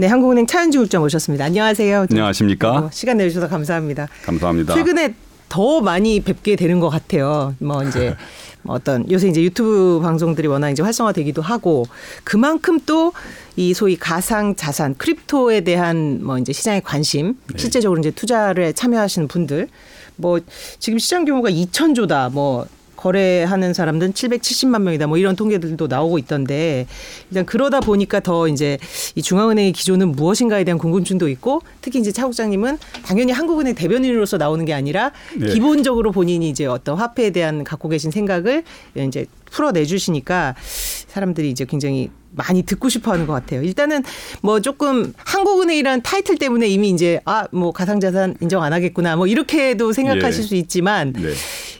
[0.00, 1.44] 네, 한국은행 차현지 국장 모셨습니다.
[1.44, 2.06] 안녕하세요.
[2.10, 2.88] 안녕하십니까?
[2.90, 4.08] 시간 내주셔서 감사합니다.
[4.24, 4.72] 감사합니다.
[4.72, 5.14] 최근에
[5.50, 7.54] 더 많이 뵙게 되는 것 같아요.
[7.58, 8.16] 뭐 이제
[8.62, 11.84] 뭐 어떤 요새 이제 유튜브 방송들이 워낙 이제 활성화되기도 하고
[12.24, 13.12] 그만큼 또
[13.56, 17.58] 이 소위 가상 자산 크립토에 대한 뭐 이제 시장의 관심 네.
[17.58, 19.68] 실제적으로 이제 투자를 참여하시는 분들
[20.16, 20.40] 뭐
[20.78, 22.66] 지금 시장 규모가 2천조다 뭐
[23.00, 25.06] 거래하는 사람들은 770만 명이다.
[25.06, 26.86] 뭐 이런 통계들도 나오고 있던데
[27.30, 28.78] 일단 그러다 보니까 더 이제
[29.14, 34.64] 이 중앙은행의 기조는 무엇인가에 대한 궁금증도 있고 특히 이제 차 국장님은 당연히 한국은행 대변인으로서 나오는
[34.66, 35.46] 게 아니라 네.
[35.46, 38.64] 기본적으로 본인이 이제 어떤 화폐에 대한 갖고 계신 생각을
[38.94, 43.62] 이제 풀어내 주시니까 사람들이 이제 굉장히 많이 듣고 싶어 하는 것 같아요.
[43.62, 44.04] 일단은
[44.42, 49.92] 뭐 조금 한국은행이라는 타이틀 때문에 이미 이제 아, 뭐 가상자산 인정 안 하겠구나 뭐 이렇게도
[49.92, 50.46] 생각하실 예.
[50.46, 51.32] 수 있지만 네.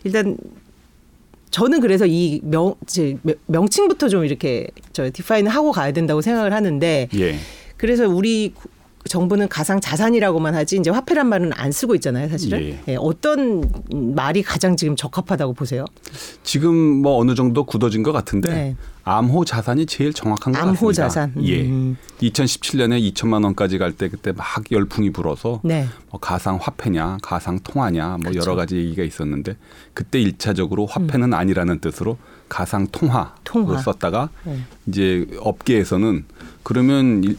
[0.02, 0.36] 일단
[1.50, 2.74] 저는 그래서 이 명,
[3.46, 7.36] 명칭부터 좀 이렇게 저 디파인을 하고 가야 된다고 생각을 하는데 예.
[7.76, 8.68] 그래서 우리 구-
[9.08, 12.60] 정부는 가상 자산이라고만 하지 이제 화폐란 말은 안 쓰고 있잖아요, 사실은.
[12.62, 12.78] 예.
[12.88, 15.86] 예, 어떤 말이 가장 지금 적합하다고 보세요?
[16.42, 18.76] 지금 뭐 어느 정도 굳어진 것 같은데 네.
[19.10, 21.02] 암호 자산이 제일 정확한 것 암호 같습니다.
[21.08, 21.34] 자산.
[21.42, 21.62] 예.
[21.64, 21.96] 음.
[22.22, 25.86] 2017년에 2천만 원까지 갈 때 그때 막 열풍이 불어서 네.
[26.10, 28.38] 뭐 가상 화폐냐, 가상 통화냐 뭐 그렇죠.
[28.40, 29.56] 여러 가지 얘기가 있었는데
[29.94, 33.78] 그때 일차적으로 화폐는 아니라는 뜻으로 가상 통화로 통화.
[33.78, 34.60] 썼다가 네.
[34.86, 36.24] 이제 업계에서는
[36.62, 37.36] 그러면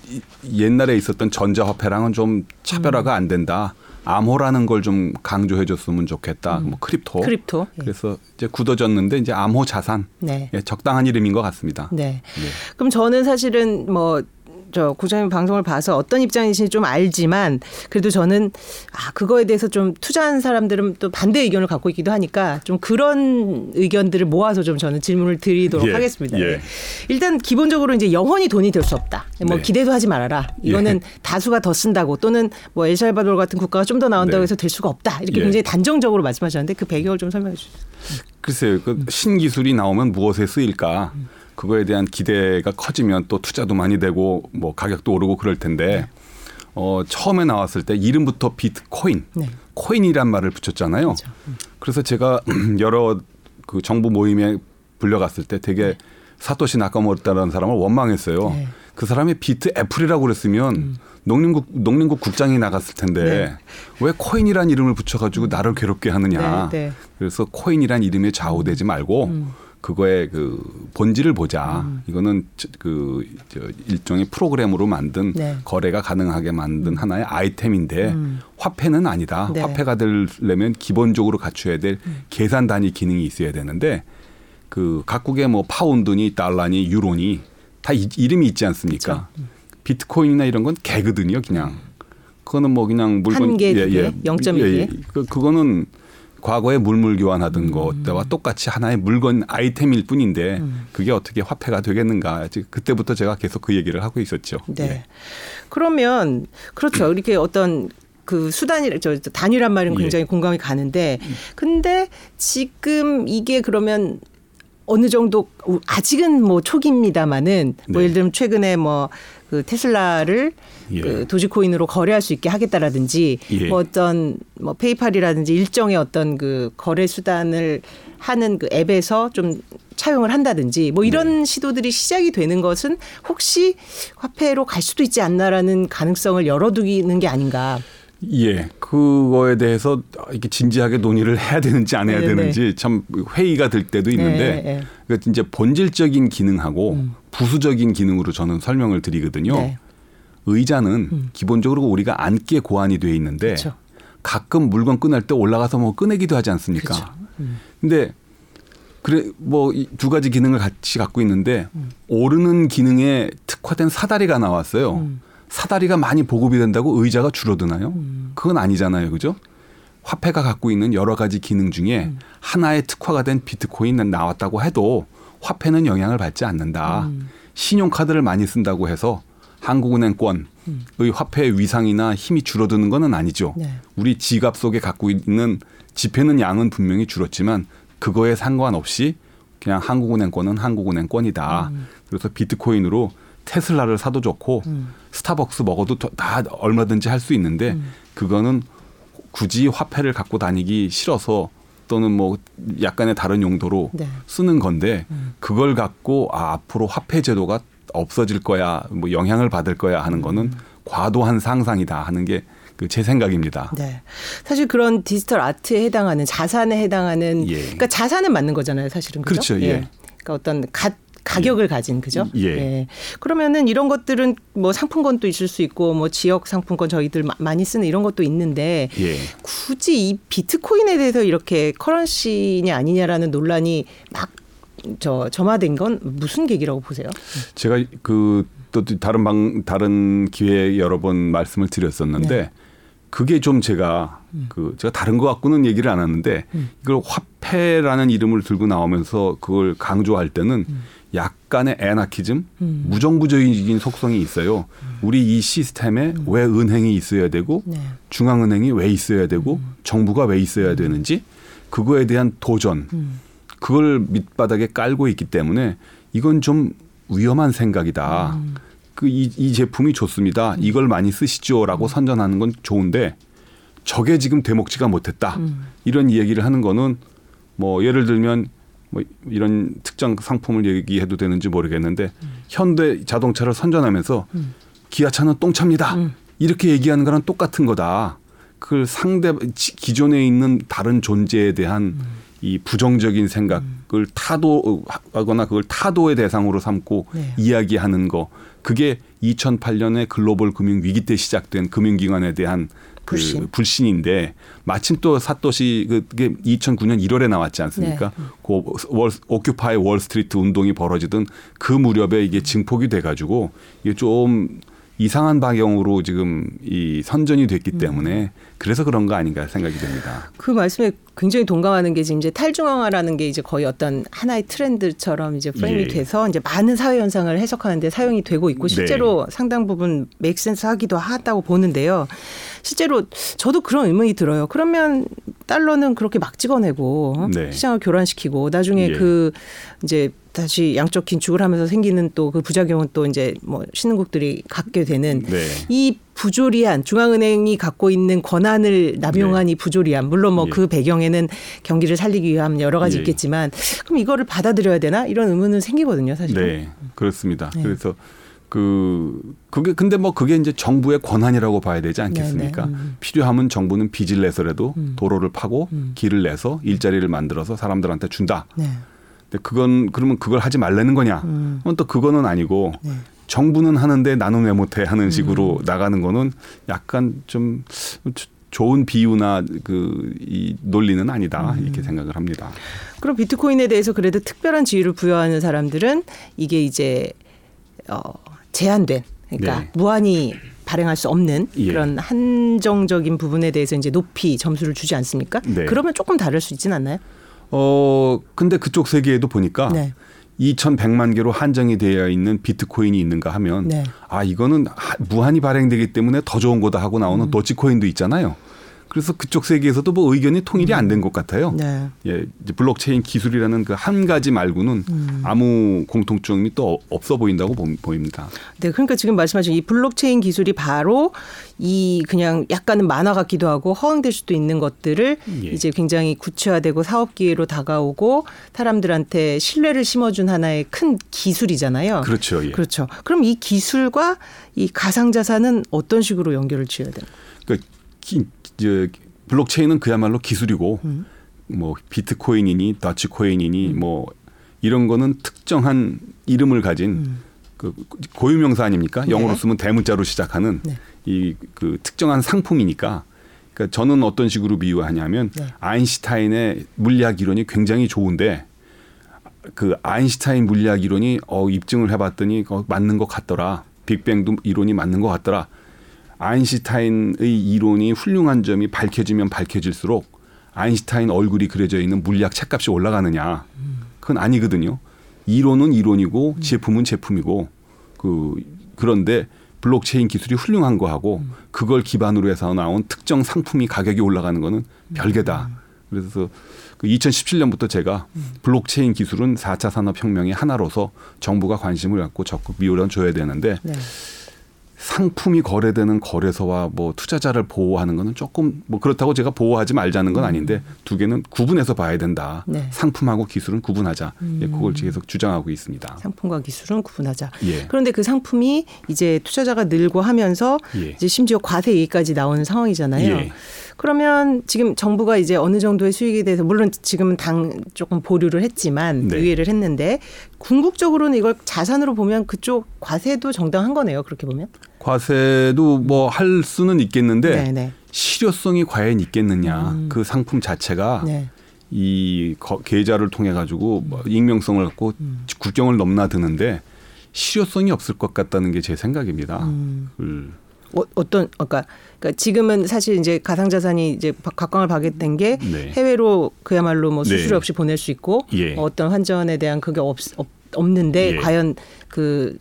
[0.52, 3.74] 옛날에 있었던 전자화폐랑은 좀 차별화가 안 된다.
[4.06, 6.60] 암호라는 걸 좀 강조해 줬으면 좋겠다.
[6.60, 7.20] 뭐 crypto.
[7.20, 7.24] 음.
[7.24, 7.68] crypto.
[7.78, 7.82] 예.
[7.82, 10.08] 그래서 이제 굳어졌는데 이제 암호 자산.
[10.20, 10.50] 네.
[10.56, 11.88] 예, 적당한 이름인 것 같습니다.
[11.92, 12.22] 네.
[12.78, 14.24] 그럼 저는 사실은 뭐,
[14.72, 18.52] 저 국장님 방송을 봐서 어떤 입장이신지 좀 알지만 그래도 저는
[18.92, 24.26] 아 그거에 대해서 좀 투자한 사람들은 또 반대 의견을 갖고 있기도 하니까 좀 그런 의견들을
[24.28, 26.40] 모아서 좀 저는 질문을 드리도록 예, 하겠습니다.
[26.40, 26.44] 예.
[26.44, 26.62] 네.
[27.08, 29.26] 일단 기본적으로 이제 영원히 돈이 될 수 없다.
[29.46, 29.62] 뭐 네.
[29.62, 30.48] 기대도 하지 말아라.
[30.64, 34.44] 이거는 다수가 더 쓴다고 또는 뭐 엘살바도르 같은 국가가 좀 더 나온다고 네.
[34.44, 35.20] 해서 될 수가 없다.
[35.22, 35.44] 이렇게 예.
[35.44, 37.78] 굉장히 단정적으로 말씀하셨는데 그 배경을 좀 설명해 주시죠.
[38.42, 41.14] 글쎄요, 그 신기술이 나오면 무엇에 쓰일까?
[41.62, 46.08] 그거에 대한 기대가 커지면 또 투자도 많이 되고 뭐 가격도 오르고 그럴 텐데
[46.74, 49.48] 어, 처음에 나왔을 때 이름부터 비트코인, 네.
[49.76, 51.14] 코인이란 말을 붙였잖아요.
[51.78, 52.40] 그래서 제가
[52.82, 53.20] 여러
[53.68, 54.58] 그 정부 모임에
[54.98, 56.00] 불려갔을 때 되게
[56.40, 58.50] 사토시 나카모토라는 사람을 원망했어요.
[58.50, 58.68] 네.
[58.96, 63.58] 그 사람이 비트 애플이라고 그랬으면 농림국 농림국 국장이 나갔을 텐데 네.
[64.00, 66.70] 왜 코인이란 이름을 붙여가지고 나를 괴롭게 하느냐.
[66.72, 66.94] 네, 네.
[67.20, 69.54] 그래서 코인이란 이름에 좌우되지 말고 음.
[69.82, 70.62] 그거의 그
[70.94, 71.86] 본질을 보자.
[72.08, 75.58] 이거는 저- 그저 일종의 프로그램으로 만든 네.
[75.66, 78.16] 거래가 가능하게 만든 하나의 아이템인데
[78.58, 79.50] 화폐는 아니다.
[79.54, 79.62] 네.
[79.62, 81.98] 화폐가 되려면 기본적으로 갖춰야 될
[82.30, 84.04] 계산 단위 기능이 있어야 되는데
[84.70, 87.42] 그 각국의 뭐 파운드니 달러니 유로니
[87.82, 89.30] 다 이, 이름이 있지 않습니까?
[89.84, 91.76] 비트코인이나 이런 건 개거든요, 그냥.
[92.44, 94.98] 그거는 뭐 그냥 물건 한 개, 두 개, 0.1 개.
[95.12, 95.86] 그 그거는
[96.42, 97.72] 과거에 물물 교환하던 음.
[97.72, 102.48] 것과 똑같이 하나의 물건 아이템일 뿐인데 그게 어떻게 화폐가 되겠는가?
[102.70, 104.58] 그때부터 제가 계속 그 얘기를 하고 있었죠.
[104.68, 104.84] 네.
[104.84, 105.04] 예.
[105.70, 107.12] 그러면 그렇죠.
[107.14, 107.90] 이렇게 어떤
[108.26, 109.98] 그 수단이 저 단위란 말은 예.
[109.98, 111.20] 굉장히 공감이 가는데
[111.56, 112.08] 근데
[112.38, 114.20] 지금 이게 그러면
[114.92, 115.48] 어느 정도
[115.88, 118.04] 아직은 뭐 초기입니다마는 뭐 네.
[118.04, 119.10] 예를 들면 최근에 뭐
[119.52, 120.54] 그 테슬라를
[120.94, 121.02] 예.
[121.02, 123.68] 그 도지코인으로 거래할 수 있게 하겠다라든지 예.
[123.68, 127.82] 뭐 어떤 뭐 페이팔이라든지 일정의 어떤 그 거래 수단을
[128.18, 129.62] 하는 그 앱에서 좀
[129.98, 131.46] 차용을 한다든지 뭐 이런 네.
[131.46, 132.98] 시도들이 시작이 되는 것은
[133.28, 133.76] 혹시
[134.16, 137.78] 화폐로 갈 수도 있지 않나라는 가능성을 열어두기는 게 아닌가.
[138.32, 142.36] 예, 그거에 대해서 이렇게 진지하게 논의를 해야 되는지 안 해야 네네.
[142.36, 143.04] 되는지 참
[143.36, 144.84] 회의가 될 때도 있는데 네, 네.
[145.08, 149.54] 그 이제 본질적인 기능하고 부수적인 기능으로 저는 설명을 드리거든요.
[149.56, 149.78] 네.
[150.46, 153.74] 의자는 기본적으로 우리가 앉기에 고안이 돼 있는데 그렇죠.
[154.24, 156.94] 가끔 물건 꺼낼 때 올라가서 뭐 꺼내기도 하지 않습니까?
[156.94, 157.14] 그렇죠.
[157.80, 158.14] 근데
[159.02, 161.90] 그래 뭐 두 가지 기능을 같이 갖고 있는데 음.
[162.08, 164.96] 오르는 기능에 특화된 사다리가 나왔어요.
[164.98, 165.22] 음.
[165.52, 167.90] 사다리가 많이 보급이 된다고 의자가 줄어드나요?
[167.90, 168.32] 음.
[168.36, 169.12] 그건 아니잖아요.
[169.12, 169.36] 그죠?
[170.02, 172.20] 화폐가 갖고 있는 여러 가지 기능 중에 음.
[172.40, 175.06] 하나의 특화가 된 비트코인 나왔다고 해도
[175.42, 177.02] 화폐는 영향을 받지 않는다.
[177.08, 177.28] 음.
[177.54, 179.24] 신용카드를 많이 쓴다고 해서
[179.60, 180.46] 한국은행권의
[181.14, 183.54] 화폐의 위상이나 힘이 줄어드는 것은 아니죠.
[183.58, 183.76] 네.
[183.98, 185.60] 우리 지갑 속에 갖고 있는
[185.94, 187.68] 지폐는 양은 분명히 줄었지만
[188.00, 189.16] 그거에 상관없이
[189.62, 191.68] 그냥 한국은행권은 한국은행권이다.
[191.74, 191.88] 음.
[192.08, 193.12] 그래서 비트코인으로
[193.46, 194.94] 테슬라를 사도 좋고 음.
[195.12, 197.78] 스타벅스 먹어도 더- 다 얼마든지 할 수 있는데
[198.14, 198.62] 그거는
[199.32, 201.50] 굳이 화폐를 갖고 다니기 싫어서
[201.88, 202.38] 또는 뭐
[202.82, 204.08] 약간의 다른 용도로 네.
[204.28, 205.06] 쓰는 건데
[205.40, 207.60] 그걸 갖고 아 앞으로 화폐 제도가
[207.94, 210.54] 없어질 거야 뭐 영향을 받을 거야 하는 거는
[210.86, 213.72] 과도한 상상이다 하는 게그제 생각입니다.
[213.78, 214.02] 네.
[214.46, 217.60] 사실 그런 디지털 아트에 해당하는 자산에 해당하는 예.
[217.62, 219.22] 그러니까 자산은 맞는 거잖아요, 사실은.
[219.22, 219.42] 그죠?
[219.42, 219.88] 그렇죠, 예.
[220.24, 220.92] 그러니까 어떤 가,
[221.24, 222.28] 가격을 가진 그죠?
[222.36, 222.88] 예.
[223.20, 227.88] 그러면은 이런 것들은 뭐 상품권도 있을 수 있고 뭐 지역 상품권 저희들 마- 많이 쓰는
[227.88, 229.16] 이런 것도 있는데 예.
[229.44, 234.30] 굳이 이 비트코인에 대해서 이렇게 커런시냐 아니냐라는 논란이 막
[235.00, 237.08] 저 점화된 건 무슨 계기라고 보세요?
[237.54, 242.50] 제가 그 또 다른 방 다른 기회에 여러 번 말씀을 드렸었는데 네.
[243.12, 246.46] 그게 좀 제가 그 제가 다른 것 갖고는 얘기를 안 하는데
[246.82, 250.66] 이걸 화폐라는 이름을 들고 나오면서 그걸 강조할 때는
[251.14, 254.66] 약간의 애나키즘, 무정부적인 속성이 있어요.
[255.02, 257.78] 우리 이 시스템에 왜 은행이 있어야 되고 네.
[258.10, 261.24] 중앙은행이 왜 있어야 되고 정부가 왜 있어야 되는지
[261.70, 262.88] 그거에 대한 도전.
[263.60, 265.76] 그걸 밑바닥에 깔고 있기 때문에
[266.14, 266.72] 이건 좀
[267.10, 268.40] 위험한 생각이다.
[268.96, 270.56] 그 이 이 제품이 좋습니다.
[270.60, 273.16] 이걸 많이 쓰시죠라고 선전하는 건 좋은데
[273.84, 275.40] 저게 지금 되먹지가 못했다.
[275.86, 276.98] 이런 이야기를 하는 거는
[277.56, 278.48] 뭐 예를 들면
[278.90, 282.12] 뭐 이런 특정 상품을 얘기해도 되는지 모르겠는데
[282.50, 284.28] 현대 자동차를 선전하면서
[284.90, 285.96] 기아차는 똥차입니다.
[286.40, 288.18] 이렇게 얘기하는 거랑 똑같은 거다.
[288.60, 291.98] 그걸 상대 지- 기존에 있는 다른 존재에 대한
[292.42, 297.34] 이 부정적인 생각을 타도하거나 그걸 타도의 대상으로 삼고 네.
[297.38, 298.30] 이야기하는 거
[298.62, 302.70] 그게 2008년에 글로벌 금융 위기 때 시작된 금융기관에 대한
[303.06, 303.48] 그 불신.
[303.52, 308.12] 불신인데 마침 또 사또시 그게 2009년 1월에 나왔지 않습니까?
[308.16, 308.24] 네.
[308.44, 311.26] 그 월, 오큐파이 월스트리트 운동이 벌어지던
[311.60, 313.52] 그 무렵에 이게 증폭이 돼가지고
[313.84, 314.62] 이게 좀
[315.02, 320.32] 이상한 방향으로 지금 이 선전이 됐기 때문에 그래서 그런 거 아닌가 생각이 됩니다.
[320.38, 325.50] 그 말씀에 굉장히 동감하는 게 지금 이제 탈중앙화라는 게 이제 거의 어떤 하나의 트렌드처럼 이제
[325.50, 325.88] 프레임이 예.
[325.88, 328.76] 돼서 이제 많은 사회 현상을 해석하는데 사용이 되고 있고 네.
[328.76, 332.08] 실제로 상당 부분 맥센스 하기도 하다고 보는데요.
[332.64, 333.04] 실제로
[333.38, 334.48] 저도 그런 의문이 들어요.
[334.48, 335.06] 그러면
[335.48, 337.28] 달러는 그렇게 막 찍어내고 어?
[337.28, 337.52] 네.
[337.52, 338.94] 시장을 교란시키고 나중에 예.
[338.94, 339.32] 그
[339.84, 345.22] 이제 다시 양적 긴축을 하면서 생기는 또 그 부작용은 또 이제 뭐 신흥국들이 갖게 되는
[345.24, 345.46] 네.
[345.68, 350.50] 이 부조리한 중앙은행이 갖고 있는 권한을 남용한 이 부조리한 물론 뭐 네.
[350.50, 350.52] 예.
[350.52, 351.28] 그 배경에는
[351.64, 353.02] 경기를 살리기 위한 여러 가지 예.
[353.02, 353.52] 있겠지만
[353.86, 356.36] 그럼 이거를 받아들여야 되나 이런 의문은 생기거든요 사실.
[356.36, 357.50] 네, 그렇습니다.
[357.56, 357.64] 네.
[357.64, 357.96] 그래서
[358.52, 362.66] 그 그게 근데 뭐 그게 이제 정부의 권한이라고 봐야 되지 않겠습니까?
[362.66, 362.78] 네, 네.
[362.78, 362.98] 음.
[363.00, 365.94] 필요하면 정부는 빚을 내서라도 도로를 파고 음.
[365.96, 368.46] 길을 내서 일자리를 만들어서 사람들한테 준다.
[368.56, 368.66] 네.
[369.30, 371.22] 근데 그건 그러면 그걸 하지 말라는 거냐?
[371.24, 371.60] 음.
[371.60, 372.92] 그건 또 그거는 아니고 네.
[373.28, 375.12] 정부는 하는데 나는 왜 못해 하는 음.
[375.12, 376.34] 식으로 나가는 거는
[376.68, 377.64] 약간 좀
[378.14, 381.64] 조- 좋은 비유나 그 이 논리는 아니다 음.
[381.64, 382.50] 이렇게 생각을 합니다.
[383.00, 386.04] 그럼 비트코인에 대해서 그래도 특별한 지위를 부여하는 사람들은
[386.36, 387.14] 이게 이제
[387.88, 388.02] 어
[388.52, 389.70] 제한된 그러니까 네.
[389.74, 390.34] 무한히
[390.66, 391.68] 발행할 수 없는 예.
[391.68, 395.42] 그런 한정적인 부분에 대해서 이제 높이 점수를 주지 않습니까?
[395.46, 395.66] 네.
[395.66, 396.98] 그러면 조금 다를 수 있진 않나요?
[397.52, 399.94] 어 근데 그쪽 세계에도 보니까 네.
[400.40, 403.84] 2,100만 개로 한정이 되어 있는 비트코인이 있는가 하면 네.
[404.08, 407.32] 아 이거는 하- 무한히 발행되기 때문에 더 좋은 거다 하고 나오는 음.
[407.32, 408.36] 도지코인도 있잖아요.
[408.92, 411.52] 그래서 그쪽 세계에서도 뭐 의견이 통일이 안 된 것 같아요.
[411.54, 411.88] 네.
[412.06, 412.26] 예,
[412.58, 415.22] 블록체인 기술이라는 그 한 가지 말고는 음.
[415.24, 418.28] 아무 공통점이 또 없어 보인다고 보- 보입니다.
[418.60, 421.14] 네, 그러니까 지금 말씀하신 이 블록체인 기술이 바로
[421.58, 425.50] 이 그냥 약간은 만화 같기도 하고 허황될 수도 있는 것들을 예.
[425.50, 432.02] 이제 굉장히 구체화되고 사업 기회로 다가오고 사람들한테 신뢰를 심어준 하나의 큰 기술이잖아요.
[432.02, 432.46] 그렇죠.
[432.46, 432.52] 예.
[432.52, 432.88] 그렇죠.
[433.06, 434.18] 그럼 이 기술과
[434.56, 437.08] 이 가상 자산은 어떤 식으로 연결을 지어야 되는?
[437.46, 437.66] 그러니까
[439.28, 441.06] 블록체인은 그야말로 기술이고 음.
[441.48, 444.08] 뭐 비트코인이니 더치코인이니 뭐
[444.62, 447.18] 이런 거는 특정한 이름을 가진
[447.58, 447.74] 그
[448.16, 449.02] 고유명사 아닙니까?
[449.02, 449.06] 음.
[449.06, 449.12] 네.
[449.12, 450.78] 영어로 쓰면 대문자로 시작하는 네.
[451.06, 453.04] 이그 특정한 상품이니까
[453.54, 455.48] 그러니까 저는 어떤 식으로 비유하냐면 네.
[455.60, 458.46] 아인슈타인의 물리학 이론이 굉장히 좋은데
[459.54, 463.64] 그 아인슈타인 물리학 이론이 어 입증을 해봤더니 어, 맞는 것 같더라.
[463.86, 465.48] 빅뱅도 이론이 맞는 것 같더라.
[466.22, 470.22] 아인슈타인의 이론이 훌륭한 점이 밝혀지면 밝혀질수록
[470.54, 473.44] 아인슈타인 얼굴이 그려져 있는 물리학 책값이 올라가느냐?
[474.00, 474.78] 그건 아니거든요.
[475.26, 477.50] 이론은 이론이고 제품은 제품이고
[477.98, 478.36] 그
[478.76, 479.28] 그런데
[479.62, 484.64] 블록체인 기술이 훌륭한 거하고 그걸 기반으로 해서 나온 특정 상품이 가격이 올라가는 거는
[484.94, 485.50] 별개다.
[485.90, 486.30] 그래서
[486.78, 488.08] 그 2017년부터 제가
[488.44, 493.74] 블록체인 기술은 4차 산업혁명의 하나로서 정부가 관심을 갖고 적극 밀어줘야 되는데 네.
[494.82, 500.64] 상품이 거래되는 거래소와 뭐 투자자를 보호하는 거는 조금 뭐 그렇다고 제가 보호하지 말자는 건 아닌데
[500.84, 502.44] 두 개는 구분해서 봐야 된다.
[502.48, 502.68] 네.
[502.72, 504.14] 상품하고 기술은 구분하자.
[504.42, 505.98] 예, 그걸 계속 주장하고 있습니다.
[506.00, 507.32] 상품과 기술은 구분하자.
[507.46, 507.68] 예.
[507.68, 510.90] 그런데 그 상품이 이제 투자자가 늘고 하면서 예.
[510.90, 513.30] 이제 심지어 과세 얘기까지 나오는 상황이잖아요.
[513.82, 513.92] 예.
[513.92, 519.18] 그러면 지금 정부가 이제 어느 정도의 수익에 대해서 물론 지금은 당 조금 보류를 했지만 네.
[519.18, 520.00] 유예를 했는데
[520.38, 524.04] 궁극적으로는 이걸 자산으로 보면 그쪽 과세도 정당한 거네요.
[524.04, 524.48] 그렇게 보면.
[524.80, 527.72] 과세도 뭐 할 수는 있겠는데 네, 네.
[527.92, 529.72] 실효성이 과연 있겠느냐.
[529.72, 529.90] 음.
[529.90, 531.30] 그 상품 자체가 네.
[531.72, 535.26] 이 거- 계좌를 통해 가지고 뭐 익명성을 갖고 음.
[535.40, 536.62] 국경을 넘나드는데
[537.14, 539.40] 실효성이 없을 것 같다는 게 제 생각입니다.
[539.44, 540.34] 음.
[540.76, 540.80] 을.
[540.82, 541.66] 어, 어떤 그러니까,
[542.00, 545.72] 그러니까 지금은 사실 이제 가상 자산이 이제 바- 각광을 받게 된게 네.
[545.74, 547.36] 해외로 그야말로 뭐 수수료 네.
[547.36, 548.56] 없이 보낼 수 있고 예.
[548.56, 551.16] 어, 어떤 환전에 대한 그게 없, 없 없는데 예.
[551.18, 551.56] 과연
[551.88, 552.38] 그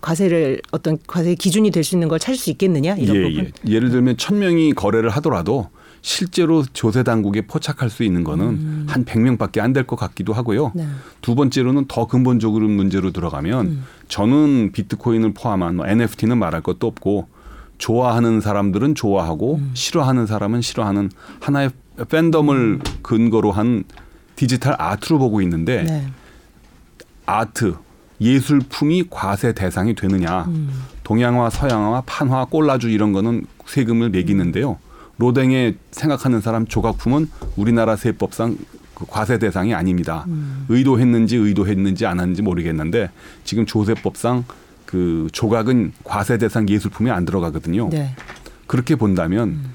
[0.00, 3.44] 과세를 어떤 과세 기준이 될 수 있는 걸 찾을 수 있겠느냐 이런 예, 부분.
[3.66, 3.72] 예.
[3.72, 5.68] 예를 들면 천 명이 거래를 하더라도
[6.04, 10.66] 실제로 조세 당국에 포착할 수 있는 거는 한 100명밖에 안 될 것 같기도 하고요.
[10.66, 10.70] 음.
[10.74, 10.86] 네.
[11.20, 13.84] 두 번째로는 더 근본적으로 문제로 들어가면 음.
[14.08, 17.28] 저는 비트코인을 포함한 뭐 NFT는 말할 것도 없고
[17.82, 19.70] 좋아하는 사람들은 좋아하고 음.
[19.74, 21.10] 싫어하는 사람은 싫어하는
[21.40, 21.70] 하나의
[22.08, 23.82] 팬덤을 근거로 한
[24.36, 26.06] 디지털 아트로 보고 있는데 네.
[27.26, 27.74] 아트
[28.20, 30.70] 예술품이 과세 대상이 되느냐 음.
[31.02, 34.78] 동양화 서양화 판화 꼴라주 이런 거는 세금을 매기는데요
[35.18, 38.58] 로댕에 생각하는 사람 조각품은 우리나라 세법상
[38.94, 40.66] 그 과세 대상이 아닙니다 음.
[40.68, 43.10] 의도했는지 의도했는지 안 했는지 모르겠는데
[43.42, 44.44] 지금 조세법상
[44.92, 48.14] 그 조각은 과세 대상 예술품이 안 들어가거든요 네.
[48.66, 49.70] 그렇게 본다면 음.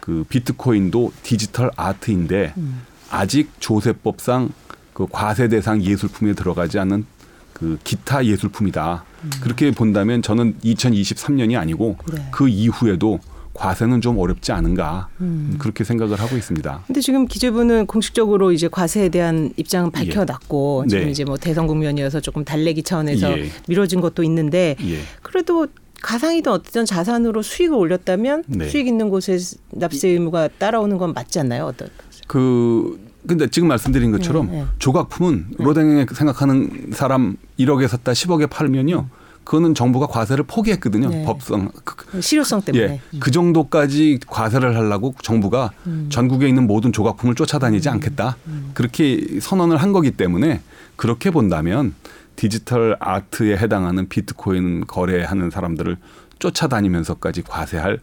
[0.00, 2.80] 그 비트코인도 디지털 아트인데 음.
[3.10, 4.48] 아직 조세법상
[4.94, 7.04] 그 과세 대상 예술품에 들어가지 않는
[7.52, 9.04] 그 기타 예술품이다.
[9.40, 12.14] 그렇게 본다면 저는 2023년이 아니고 음.
[12.16, 12.28] 네.
[12.32, 13.20] 그 이후에도
[13.62, 15.54] 과세는 좀 어렵지 않은가 음.
[15.56, 16.82] 그렇게 생각을 하고 있습니다.
[16.84, 20.88] 근데 지금 기재부는 공식적으로 이제 과세에 대한 입장은 밝혀놨고 예.
[20.88, 21.10] 지금 네.
[21.12, 23.50] 이제 뭐 대선 국면이어서 조금 달래기 차원에서 예.
[23.68, 24.98] 미뤄진 것도 있는데 예.
[25.22, 25.68] 그래도
[26.02, 28.68] 가상이든 어떤 자산으로 수익을 올렸다면 네.
[28.68, 29.38] 수익 있는 곳에
[29.70, 31.66] 납세 의무가 따라오는 건 맞지 않나요?
[31.66, 31.88] 어떤?
[32.26, 34.64] 그 근데 지금 말씀드린 것처럼 네, 네.
[34.80, 39.06] 조각품은 로댕에 생각하는 사람 1억에 샀다 10억에 팔면요.
[39.44, 41.08] 그거는 정부가 과세를 포기했거든요.
[41.08, 41.24] 네.
[41.24, 42.84] 법상 그- 실효성 때문에.
[43.14, 46.08] 예, 그 정도까지 과세를 하려고 정부가 음.
[46.10, 48.36] 전국에 있는 모든 조각품을 쫓아다니지 않겠다.
[48.74, 50.60] 그렇게 선언을 한 거기 때문에
[50.96, 51.94] 그렇게 본다면
[52.36, 55.96] 디지털 아트에 해당하는 비트코인 거래하는 사람들을
[56.38, 57.98] 쫓아다니면서까지 과세할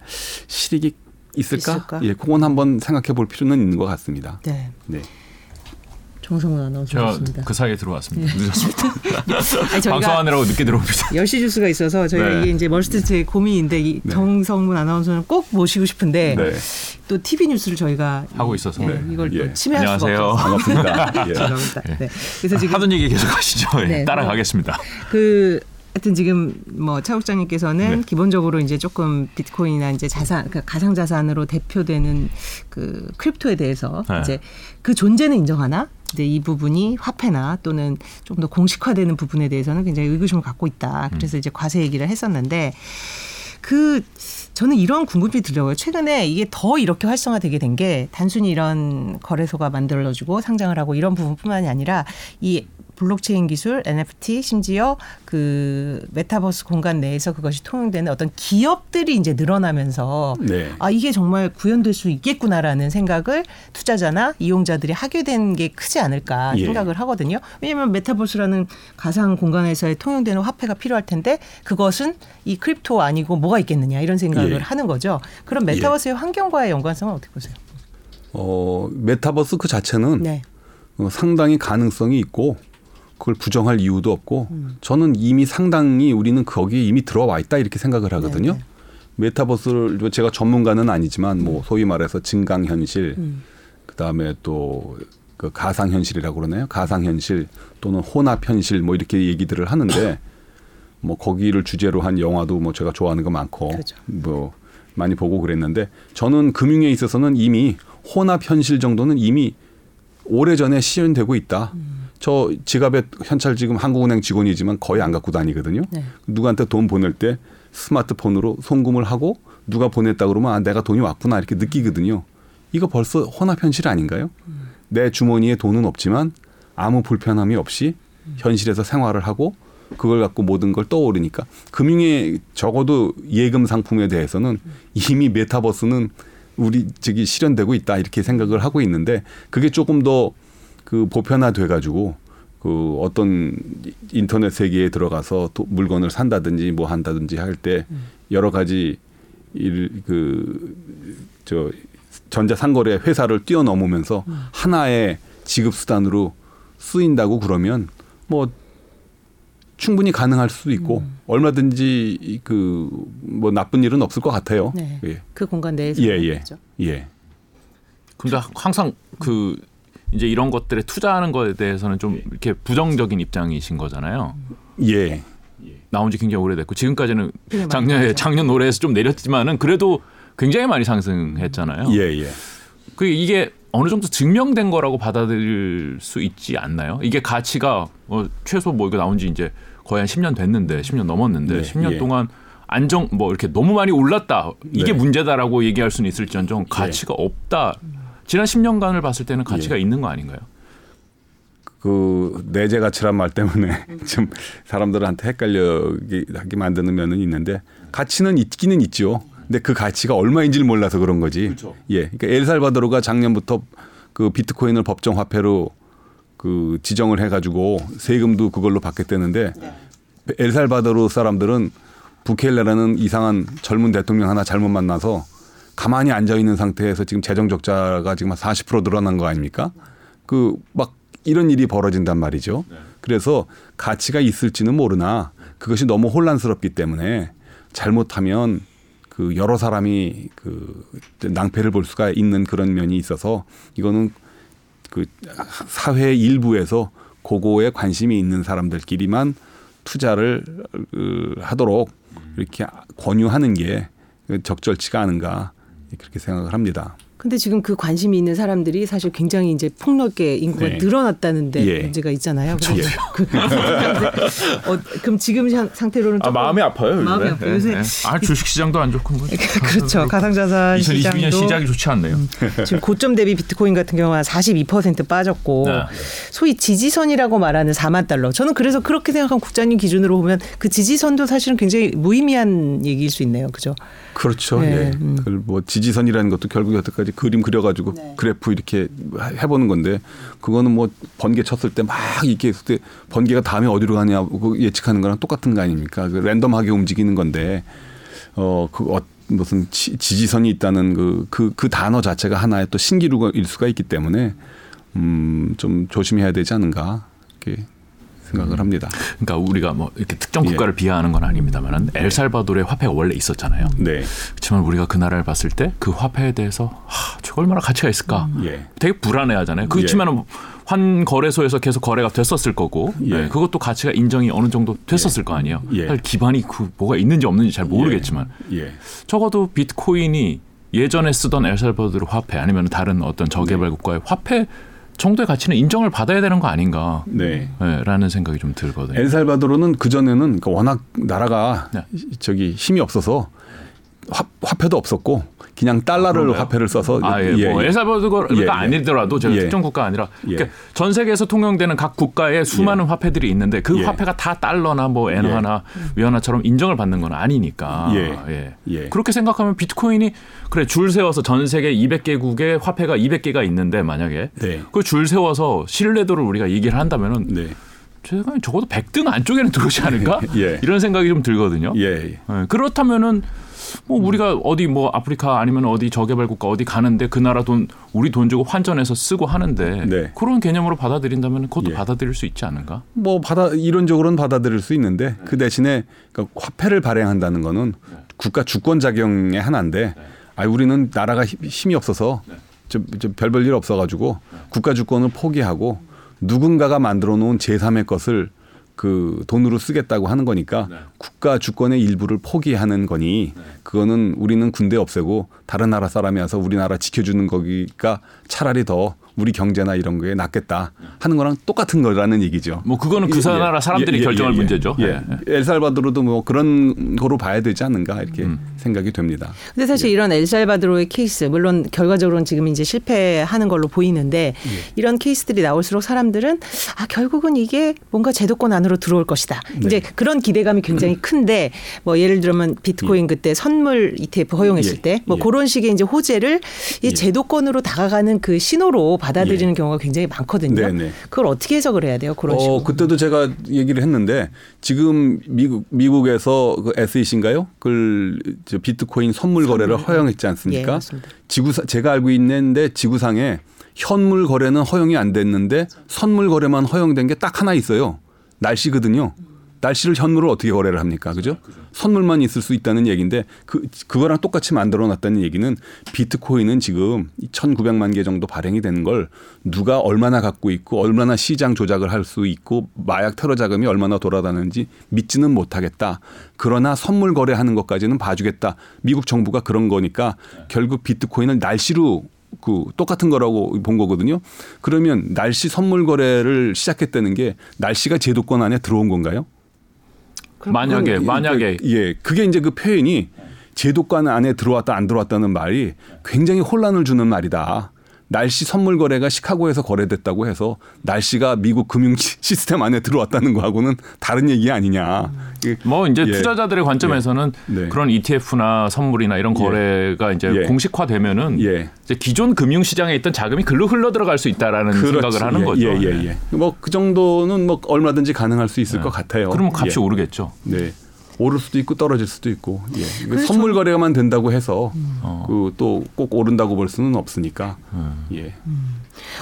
[0.48, 0.94] 실익이
[1.36, 1.74] 있을까?
[1.76, 2.00] 있을까?
[2.04, 4.40] 예, 그건 한번 생각해 볼 필요는 있는 것 같습니다.
[4.46, 4.72] 네.
[4.88, 5.02] 네.
[6.30, 7.44] 정성훈 아나운서였습니다.
[7.44, 8.32] 그 사이에 들어왔습니다.
[8.36, 8.94] 늦었습니다.
[9.74, 10.94] 아니, 저희가 방송하느라고 늦게 들어옵니다.
[11.10, 12.42] 10시 뉴스가 있어서 저희가 네.
[12.44, 14.14] 이게 이제 멀스트의 고민인데 이 네.
[14.14, 16.54] 정성문 아나운서는 꼭 모시고 싶은데 네.
[17.08, 18.84] 또 TV 뉴스를 저희가 하고 있어서.
[18.84, 19.04] 예, 네.
[19.12, 19.54] 이걸 또 예.
[19.54, 20.30] 침해할 수가.
[20.30, 21.30] 없어서 반갑습니다.
[21.30, 21.34] 예.
[21.34, 21.82] 죄송합니다.
[21.98, 22.10] 네.
[22.42, 23.68] 그래서 지금 하던 얘기 계속 하시죠.
[23.82, 24.06] 예, 네.
[24.06, 24.78] 따라가겠습니다.
[25.10, 25.60] 그
[25.96, 28.02] 하여튼 지금 뭐 차국장님께서는 네.
[28.06, 32.30] 기본적으로 이제 조금 비트코인이나 이제 자산 그러니까 가상 자산으로 대표되는
[32.70, 34.20] 그 크립토에 대해서 네.
[34.22, 34.40] 이제
[34.84, 40.42] 그 존재는 인정하나 근데 이 부분이 화폐나 또는 좀 더 공식화되는 부분에 대해서는 굉장히 의구심을
[40.42, 41.10] 갖고 있다.
[41.14, 42.74] 그래서 이제 과세 얘기를 했었는데
[43.62, 44.02] 그
[44.54, 45.76] 저는 이런 궁금증이 들려요.
[45.76, 51.68] 최근에 이게 더 이렇게 활성화되게 된 게 단순히 이런 거래소가 만들어지고 상장을 하고 이런 부분뿐만이
[51.68, 52.06] 아니라
[52.42, 52.66] 이
[53.00, 60.72] 블록체인 기술, NFT, 심지어 그 메타버스 공간 내에서 그것이 통용되는 어떤 기업들이 이제 늘어나면서 네.
[60.80, 66.66] 아 이게 정말 구현될 수 있겠구나라는 생각을 투자자나 이용자들이 하게 된 게 크지 않을까 예.
[66.66, 67.40] 생각을 하거든요.
[67.62, 72.16] 왜냐하면 메타버스라는 가상 공간에서의 통용되는 화폐가 필요할 텐데 그것은
[72.46, 74.58] 이 crypto 아니고 뭐가 있겠느냐 이런 생각을 예.
[74.58, 75.20] 하는 거죠.
[75.46, 77.54] 그럼 메타버스의 환경과의 연관성은 어떻게 보세요?
[78.34, 80.42] 어, 메타버스 그 자체는 네.
[80.98, 82.58] 어, 상당히 가능성이 있고
[83.20, 84.78] 그걸 부정할 이유도 없고 음.
[84.82, 88.54] 저는 이미 상당히 우리는 거기에 이미 들어와 있다 이렇게 생각을 하거든요.
[88.54, 88.64] 네, 네.
[89.18, 93.44] 메타버스를 뭐 제가 전문가는 아니지만 뭐 소위 말해서 증강 현실 음.
[93.86, 94.98] 그다음에 또
[95.40, 96.68] 그 가상 현실이라고 그러나요?
[96.68, 97.48] 가상 현실
[97.80, 100.20] 또는 혼합 현실 뭐 이렇게 얘기들을 하는데
[101.00, 103.96] 뭐 거기를 주제로 한 영화도 뭐 제가 좋아하는 거 많고 그렇죠.
[104.06, 104.52] 뭐
[104.96, 107.78] 많이 보고 그랬는데 저는 금융에 있어서는 이미
[108.14, 109.56] 혼합 현실 정도는 이미
[110.26, 111.72] 오래전에 시연되고 있다.
[112.20, 115.82] 저 지갑에 현찰 지금 한국은행 직원이지만 거의 안 갖고 다니거든요.
[115.92, 116.04] 네.
[116.28, 117.38] 누구한테 돈 보낼 때
[117.72, 122.24] 스마트폰으로 송금을 하고 누가 보냈다 그러면 아 내가 돈이 왔구나 이렇게 느끼거든요.
[122.72, 124.30] 이거 벌써 혼합 현실 아닌가요?
[124.90, 126.34] 내 주머니에 돈은 없지만
[126.76, 127.96] 아무 불편함이 없이
[128.38, 129.56] 현실에서 생활을 하고
[129.98, 134.60] 그걸 갖고 모든 걸 떠오르니까 금융에 적어도 예금 상품에 대해서는
[134.94, 136.10] 이미 메타버스는
[136.58, 140.32] 우리 저기 실현되고 있다 이렇게 생각을 하고 있는데 그게 조금 더
[140.90, 142.16] 그 보편화돼 가지고
[142.60, 143.56] 그 어떤
[144.12, 147.86] 인터넷 세계에 들어가서 도- 물건을 산다든지 뭐 한다든지 할 때
[148.32, 148.98] 여러 가지
[149.54, 150.76] 일 그
[151.46, 151.72] 저
[152.30, 156.34] 전자상거래 회사를 뛰어넘으면서 하나의 지급 수단으로
[156.78, 157.88] 쓰인다고 그러면
[158.28, 158.52] 뭐
[159.78, 162.90] 충분히 가능할 수도 있고 얼마든지 그
[163.22, 164.74] 뭐 나쁜 일은 없을 것 같아요.
[164.76, 165.00] 네.
[165.06, 165.22] 예.
[165.34, 166.34] 그 공간 내에서 예, 예.
[166.36, 166.58] 그렇죠.
[166.82, 167.08] 예.
[168.18, 169.56] 근데 항상 그
[170.12, 174.36] 이제 이런 것들에 투자하는 거에 대해서는 좀 이렇게 부정적인 입장이신 거잖아요.
[174.84, 175.22] 예.
[175.90, 177.32] 나온 지 굉장히 오래됐고 지금까지는
[177.70, 178.14] 작년에.
[178.14, 180.02] 작년 올해에서 좀 내렸지만은 그래도
[180.38, 181.92] 굉장히 많이 상승했잖아요.
[181.94, 182.28] 예, 예.
[182.96, 187.00] 그 이게 어느 정도 증명된 거라고 받아들일 수 있지 않나요?
[187.04, 189.52] 이게 가치가 어, 최소 뭐 이거 나온 지 이제
[189.84, 191.98] 거의 한 10년 됐는데 10년 넘었는데 네, 10년 예.
[191.98, 192.28] 동안
[192.68, 194.94] 안정 뭐 이렇게 너무 많이 올랐다 이게 네.
[194.94, 197.76] 문제다라고 얘기할 수는 있을지언정 가치가 없다.
[198.30, 199.82] 지난 10년간을 봤을 때는 가치가 예.
[199.82, 200.38] 있는 거 아닌가요?
[201.80, 204.30] 그 내재 가치란 말 때문에 좀
[204.66, 209.24] 사람들한테 헷갈려게 하게 만드는 면은 있는데 가치는 있기는 있죠.
[209.48, 211.56] 근데 그 가치가 얼마인지를 몰라서 그런 거지.
[211.90, 212.08] 예.
[212.08, 213.64] 그러니까 엘살바도르가 작년부터
[214.14, 215.72] 그 비트코인을 법정 화폐로
[216.38, 219.54] 그 지정을 해가지고 세금도 그걸로 받겠다는데
[220.38, 221.72] 엘살바도르 사람들은
[222.26, 225.26] 부켈레라는 이상한 젊은 대통령 하나 잘못 만나서
[225.80, 229.72] 가만히 앉아 있는 상태에서 지금 재정 적자가 지금 한 40% 늘어난 거 아닙니까?
[230.26, 230.94] 그 막
[231.24, 232.66] 이런 일이 벌어진단 말이죠.
[233.02, 233.46] 그래서
[233.78, 237.32] 가치가 있을지는 모르나 그것이 너무 혼란스럽기 때문에
[237.72, 238.62] 잘못하면
[239.10, 240.86] 그 여러 사람이 그
[241.22, 243.46] 낭패를 볼 수가 있는 그런 면이 있어서
[243.76, 244.12] 이거는
[244.90, 245.06] 그
[245.68, 249.36] 사회 일부에서 고거에 관심이 있는 사람들끼리만
[249.84, 250.44] 투자를
[250.74, 251.90] 어, 하도록
[252.38, 252.66] 이렇게
[252.98, 253.88] 권유하는 게
[254.44, 255.52] 적절치가 않은가
[255.98, 256.98] 그렇게 생각을 합니다.
[257.20, 260.78] 근데 지금 그 관심이 있는 사람들이 사실 굉장히 이제 폭넓게 인구가 네.
[260.80, 261.80] 늘어났다는데 예.
[261.82, 262.56] 문제가 있잖아요.
[262.64, 263.24] 그래서 그,
[264.72, 266.44] 어, 그럼 지금 상- 상태로는 조금 아파요.
[267.04, 267.54] 마음이 아파요.
[267.54, 267.76] 요새
[268.08, 269.28] 아 주식 시장도 안 좋고 뭐.
[269.64, 270.08] 그렇죠.
[270.08, 272.18] 가상자산 2022년 시장도 시작이 좋지 않네요.
[272.66, 275.74] 지금 고점 대비 비트코인 같은 경우 한42% 빠졌고 네.
[276.32, 278.32] 소위 지지선이라고 말하는 4만 달러.
[278.32, 283.48] 저는 그래서 그렇게 생각한 국장님 기준으로 보면 그 지지선도 사실은 굉장히 무의미한 얘기일 수 있네요.
[283.50, 283.76] 그죠?
[284.14, 284.60] 그렇죠.
[284.62, 284.92] 네, 예.
[285.02, 285.18] 음.
[285.46, 288.14] 뭐 지지선이라는 것도 결국 여태까지 그림 그려가지고 네.
[288.16, 288.88] 그래프 이렇게
[289.42, 290.00] 해보는 건데
[290.40, 295.02] 그거는 뭐 번개 쳤을 때 막 이렇게 했을 때 번개가 다음에 어디로 가냐 그 예측하는
[295.02, 296.08] 거랑 똑같은 거 아닙니까?
[296.08, 297.64] 그 랜덤하게 움직이는 건데
[298.36, 303.84] 어그 어, 무슨 지, 지지선이 있다는 그그 그 단어 자체가 하나의 또 신기루일 수가 있기
[303.84, 304.34] 때문에
[304.96, 307.06] 음좀 조심해야 되지 않은가
[307.42, 307.64] 이렇게
[308.32, 308.90] 생각을 합니다.
[309.20, 310.50] 그러니까 우리가 뭐 이렇게 특정 예.
[310.52, 313.68] 국가를 비하하는 건 아닙니다만은 엘살바도르의 화폐가 원래 있었잖아요.
[313.78, 314.04] 네.
[314.32, 318.30] 그렇지만 우리가 그 나라를 봤을 때 그 화폐에 대해서 하, 저거 얼마나 가치가 있을까?
[318.44, 318.66] 예.
[318.80, 319.70] 되게 불안해하잖아요.
[319.70, 320.24] 그렇지만
[320.66, 323.22] 환 거래소에서 계속 거래가 됐었을 거고, 예.
[323.22, 325.64] 네, 그것도 가치가 인정이 어느 정도 됐었을 거 아니에요.
[325.74, 325.88] 예.
[325.88, 328.72] 사실 기반이 그 뭐가 있는지 없는지 잘 모르겠지만 예.
[329.08, 330.42] 적어도 비트코인이
[330.74, 334.46] 예전에 쓰던 엘살바도르 화폐 아니면 다른 어떤 저개발 국가의 화폐
[335.00, 337.04] 정도의 가치는 인정을 받아야 되는 거 아닌가?
[337.08, 337.50] 네.
[337.60, 339.00] 네, 라는 생각이 좀 들거든요.
[339.00, 341.86] 엘살바도르는 그 전에는 워낙 나라가 네.
[342.20, 343.30] 저기 힘이 없어서
[344.12, 345.24] 화, 화폐도 없었고
[345.60, 346.44] 그냥 달러를 그런가요?
[346.44, 348.48] 화폐를 써서 아, 예, 뭐 엘살바도르가 예, 예.
[348.48, 349.40] 아니더라도 제가 예.
[349.42, 350.36] 특정 국가 아니라 예.
[350.36, 353.84] 그러니까 전 세계에서 통용되는 각 국가의 수많은 화폐들이 있는데 그 예.
[353.84, 355.64] 화폐가 다 달러나 뭐 엔화나
[355.96, 357.92] 위안화처럼 인정을 받는 건 아니니까.
[357.94, 358.56] 예.
[358.70, 358.88] 예.
[358.90, 360.14] 그렇게 생각하면 비트코인이
[360.50, 364.62] 그래 줄 세워서 전 세계 200개국의 화폐가 200개가 있는데 만약에 네.
[364.72, 367.48] 그줄 세워서 신뢰도를 우리가 얘기를 한다면은 네.
[368.04, 370.22] 제가 적어도 100등 안쪽에는 들어오지 않을까?
[370.38, 370.60] 예.
[370.64, 371.74] 이런 생각이 좀 들거든요.
[371.76, 371.82] 예.
[371.82, 372.20] 예.
[372.30, 373.24] 예, 그렇다면은
[373.86, 378.12] 뭐 우리가 어디 뭐 아프리카 아니면 어디 저개발 국가 어디 가는데 그 나라 돈 우리
[378.12, 380.12] 돈 주고 환전해서 쓰고 하는데 네.
[380.16, 381.74] 그런 개념으로 받아들인다면 그것도 예.
[381.76, 382.84] 받아들일 수 있지 않은가?
[382.94, 387.74] 뭐 받아 이론적으로는 받아들일 수 있는데 그 대신에 그러니까 화폐를 발행한다는 거는
[388.18, 389.96] 국가 주권 작용의 하나인데
[390.36, 392.22] 아 우리는 나라가 힘- 힘이 없어서
[392.70, 394.18] 좀, 좀 별별 일 없어가지고
[394.50, 395.80] 국가 주권을 포기하고
[396.22, 398.30] 누군가가 만들어 놓은 제3의 것을
[398.80, 405.72] 그 돈으로 쓰겠다고 하는 거니까 국가 주권의 일부를 포기하는 거니 그거는 우리는 군대 없애고 다른
[405.72, 411.36] 나라 사람이 와서 우리나라 지켜주는 거기가 차라리 더 우리 경제나 이런 거에 낫겠다 하는 거랑
[411.46, 412.62] 똑같은 거라는 얘기죠.
[412.66, 414.78] 뭐 그거는 그 나라 사람들이 결정할 문제죠.
[414.80, 414.86] 예.
[414.86, 415.02] 예.
[415.28, 418.40] 엘살바도르도 뭐 그런 거로 봐야 되지 않는가 이렇게 음.
[418.60, 419.34] 생각이 됩니다.
[419.56, 424.50] 근데 사실 이런 엘살바도르의 케이스 물론 결과적으로는 지금 이제 실패하는 걸로 보이는데 예.
[424.76, 426.40] 이런 케이스들이 나올수록 사람들은
[426.76, 429.42] 아 결국은 이게 뭔가 제도권 안으로 들어올 것이다.
[429.54, 429.60] 네.
[429.66, 431.52] 이제 그런 기대감이 굉장히 큰데
[431.84, 434.82] 뭐 예를 들면 비트코인 그때 선물 ETF 허용했을 예.
[434.82, 435.24] 때뭐 예.
[435.24, 436.42] 그런 식의 이제 호재를
[436.82, 436.94] 이 예.
[436.94, 440.68] 제도권으로 다가가는 그 신호로 받아들이는 경우가 굉장히 많거든요.
[440.68, 440.92] 네, 네.
[441.10, 442.14] 그걸 어떻게 해석을 해야 돼요?
[442.14, 442.56] 그런 식으로.
[442.56, 444.30] 어, 그때도 제가 얘기를 했는데
[444.62, 447.48] 지금 미국 미국에서 그 SEC인가요?
[447.60, 450.72] 그걸 저 비트코인 선물 거래를 허용했지 예, 않습니까?
[450.74, 451.08] 맞습니다.
[451.28, 453.40] 지구사 제가 알고 있는데 지구상에
[453.76, 458.00] 현물 거래는 허용이 안 됐는데 선물 거래만 허용된 게 딱 하나 있어요.
[458.40, 459.14] 날씨거든요.
[459.62, 461.14] 날씨를 현물을 어떻게 거래를 합니까?
[461.14, 461.38] 그죠?
[461.72, 465.56] 선물만 있을 수 있다는 얘기인데 그 그거랑 똑같이 만들어 놨다는 얘기는
[465.94, 469.10] 비트코인은 지금 1,900만 개 정도 발행이 되는 걸
[469.44, 474.68] 누가 얼마나 갖고 있고 얼마나 시장 조작을 할 수 있고 마약 테러 자금이 얼마나 돌아다니는지
[474.88, 476.00] 믿지는 못하겠다.
[476.38, 478.56] 그러나 선물 거래하는 것까지는 봐주겠다.
[478.82, 480.16] 미국 정부가 그런 거니까
[480.48, 482.06] 결국 비트코인을 날씨로
[482.42, 484.22] 그 똑같은 거라고 본 거거든요.
[484.62, 489.26] 그러면 날씨 선물 거래를 시작했다는 게 날씨가 제도권 안에 들어온 건가요?
[490.46, 493.10] 만약에 그건 만약에 예, 그게 이제 그 표현이
[493.56, 495.74] 제도권 안에 들어왔다 안 들어왔다는 말이
[496.06, 497.72] 굉장히 혼란을 주는 말이다.
[498.12, 504.30] 날씨 선물 거래가 시카고에서 거래됐다고 해서 날씨가 미국 금융 시- 시스템 안에 들어왔다는 거하고는 다른
[504.32, 505.12] 얘기 아니냐.
[505.64, 506.12] 뭐 이제 예.
[506.12, 507.70] 투자자들의 관점에서는 네.
[507.70, 509.44] 그런 ETF나 선물이나 이런 예.
[509.44, 510.48] 거래가 이제 예.
[510.48, 511.70] 공식화되면은 예.
[511.86, 515.68] 이제 기존 금융 시장에 있던 자금이 글로 흘러 들어갈 수 있다라는 생각을 하는 예, 거죠.
[515.68, 516.18] 예, 예, 예.
[516.32, 519.30] 뭐 그 정도는 뭐 얼마든지 가능할 수 있을 것 같아요.
[519.30, 519.84] 그러면 값이 예.
[519.84, 520.32] 오르겠죠.
[520.44, 520.74] 네.
[521.20, 522.62] 오를 수도 있고 떨어질 수도 있고.
[522.78, 522.82] 예.
[523.06, 525.26] 이게 선물 거래만 된다고 해서 어.
[525.28, 527.58] 그또꼭 오른다고 볼 수는 없으니까.
[528.14, 528.34] 예.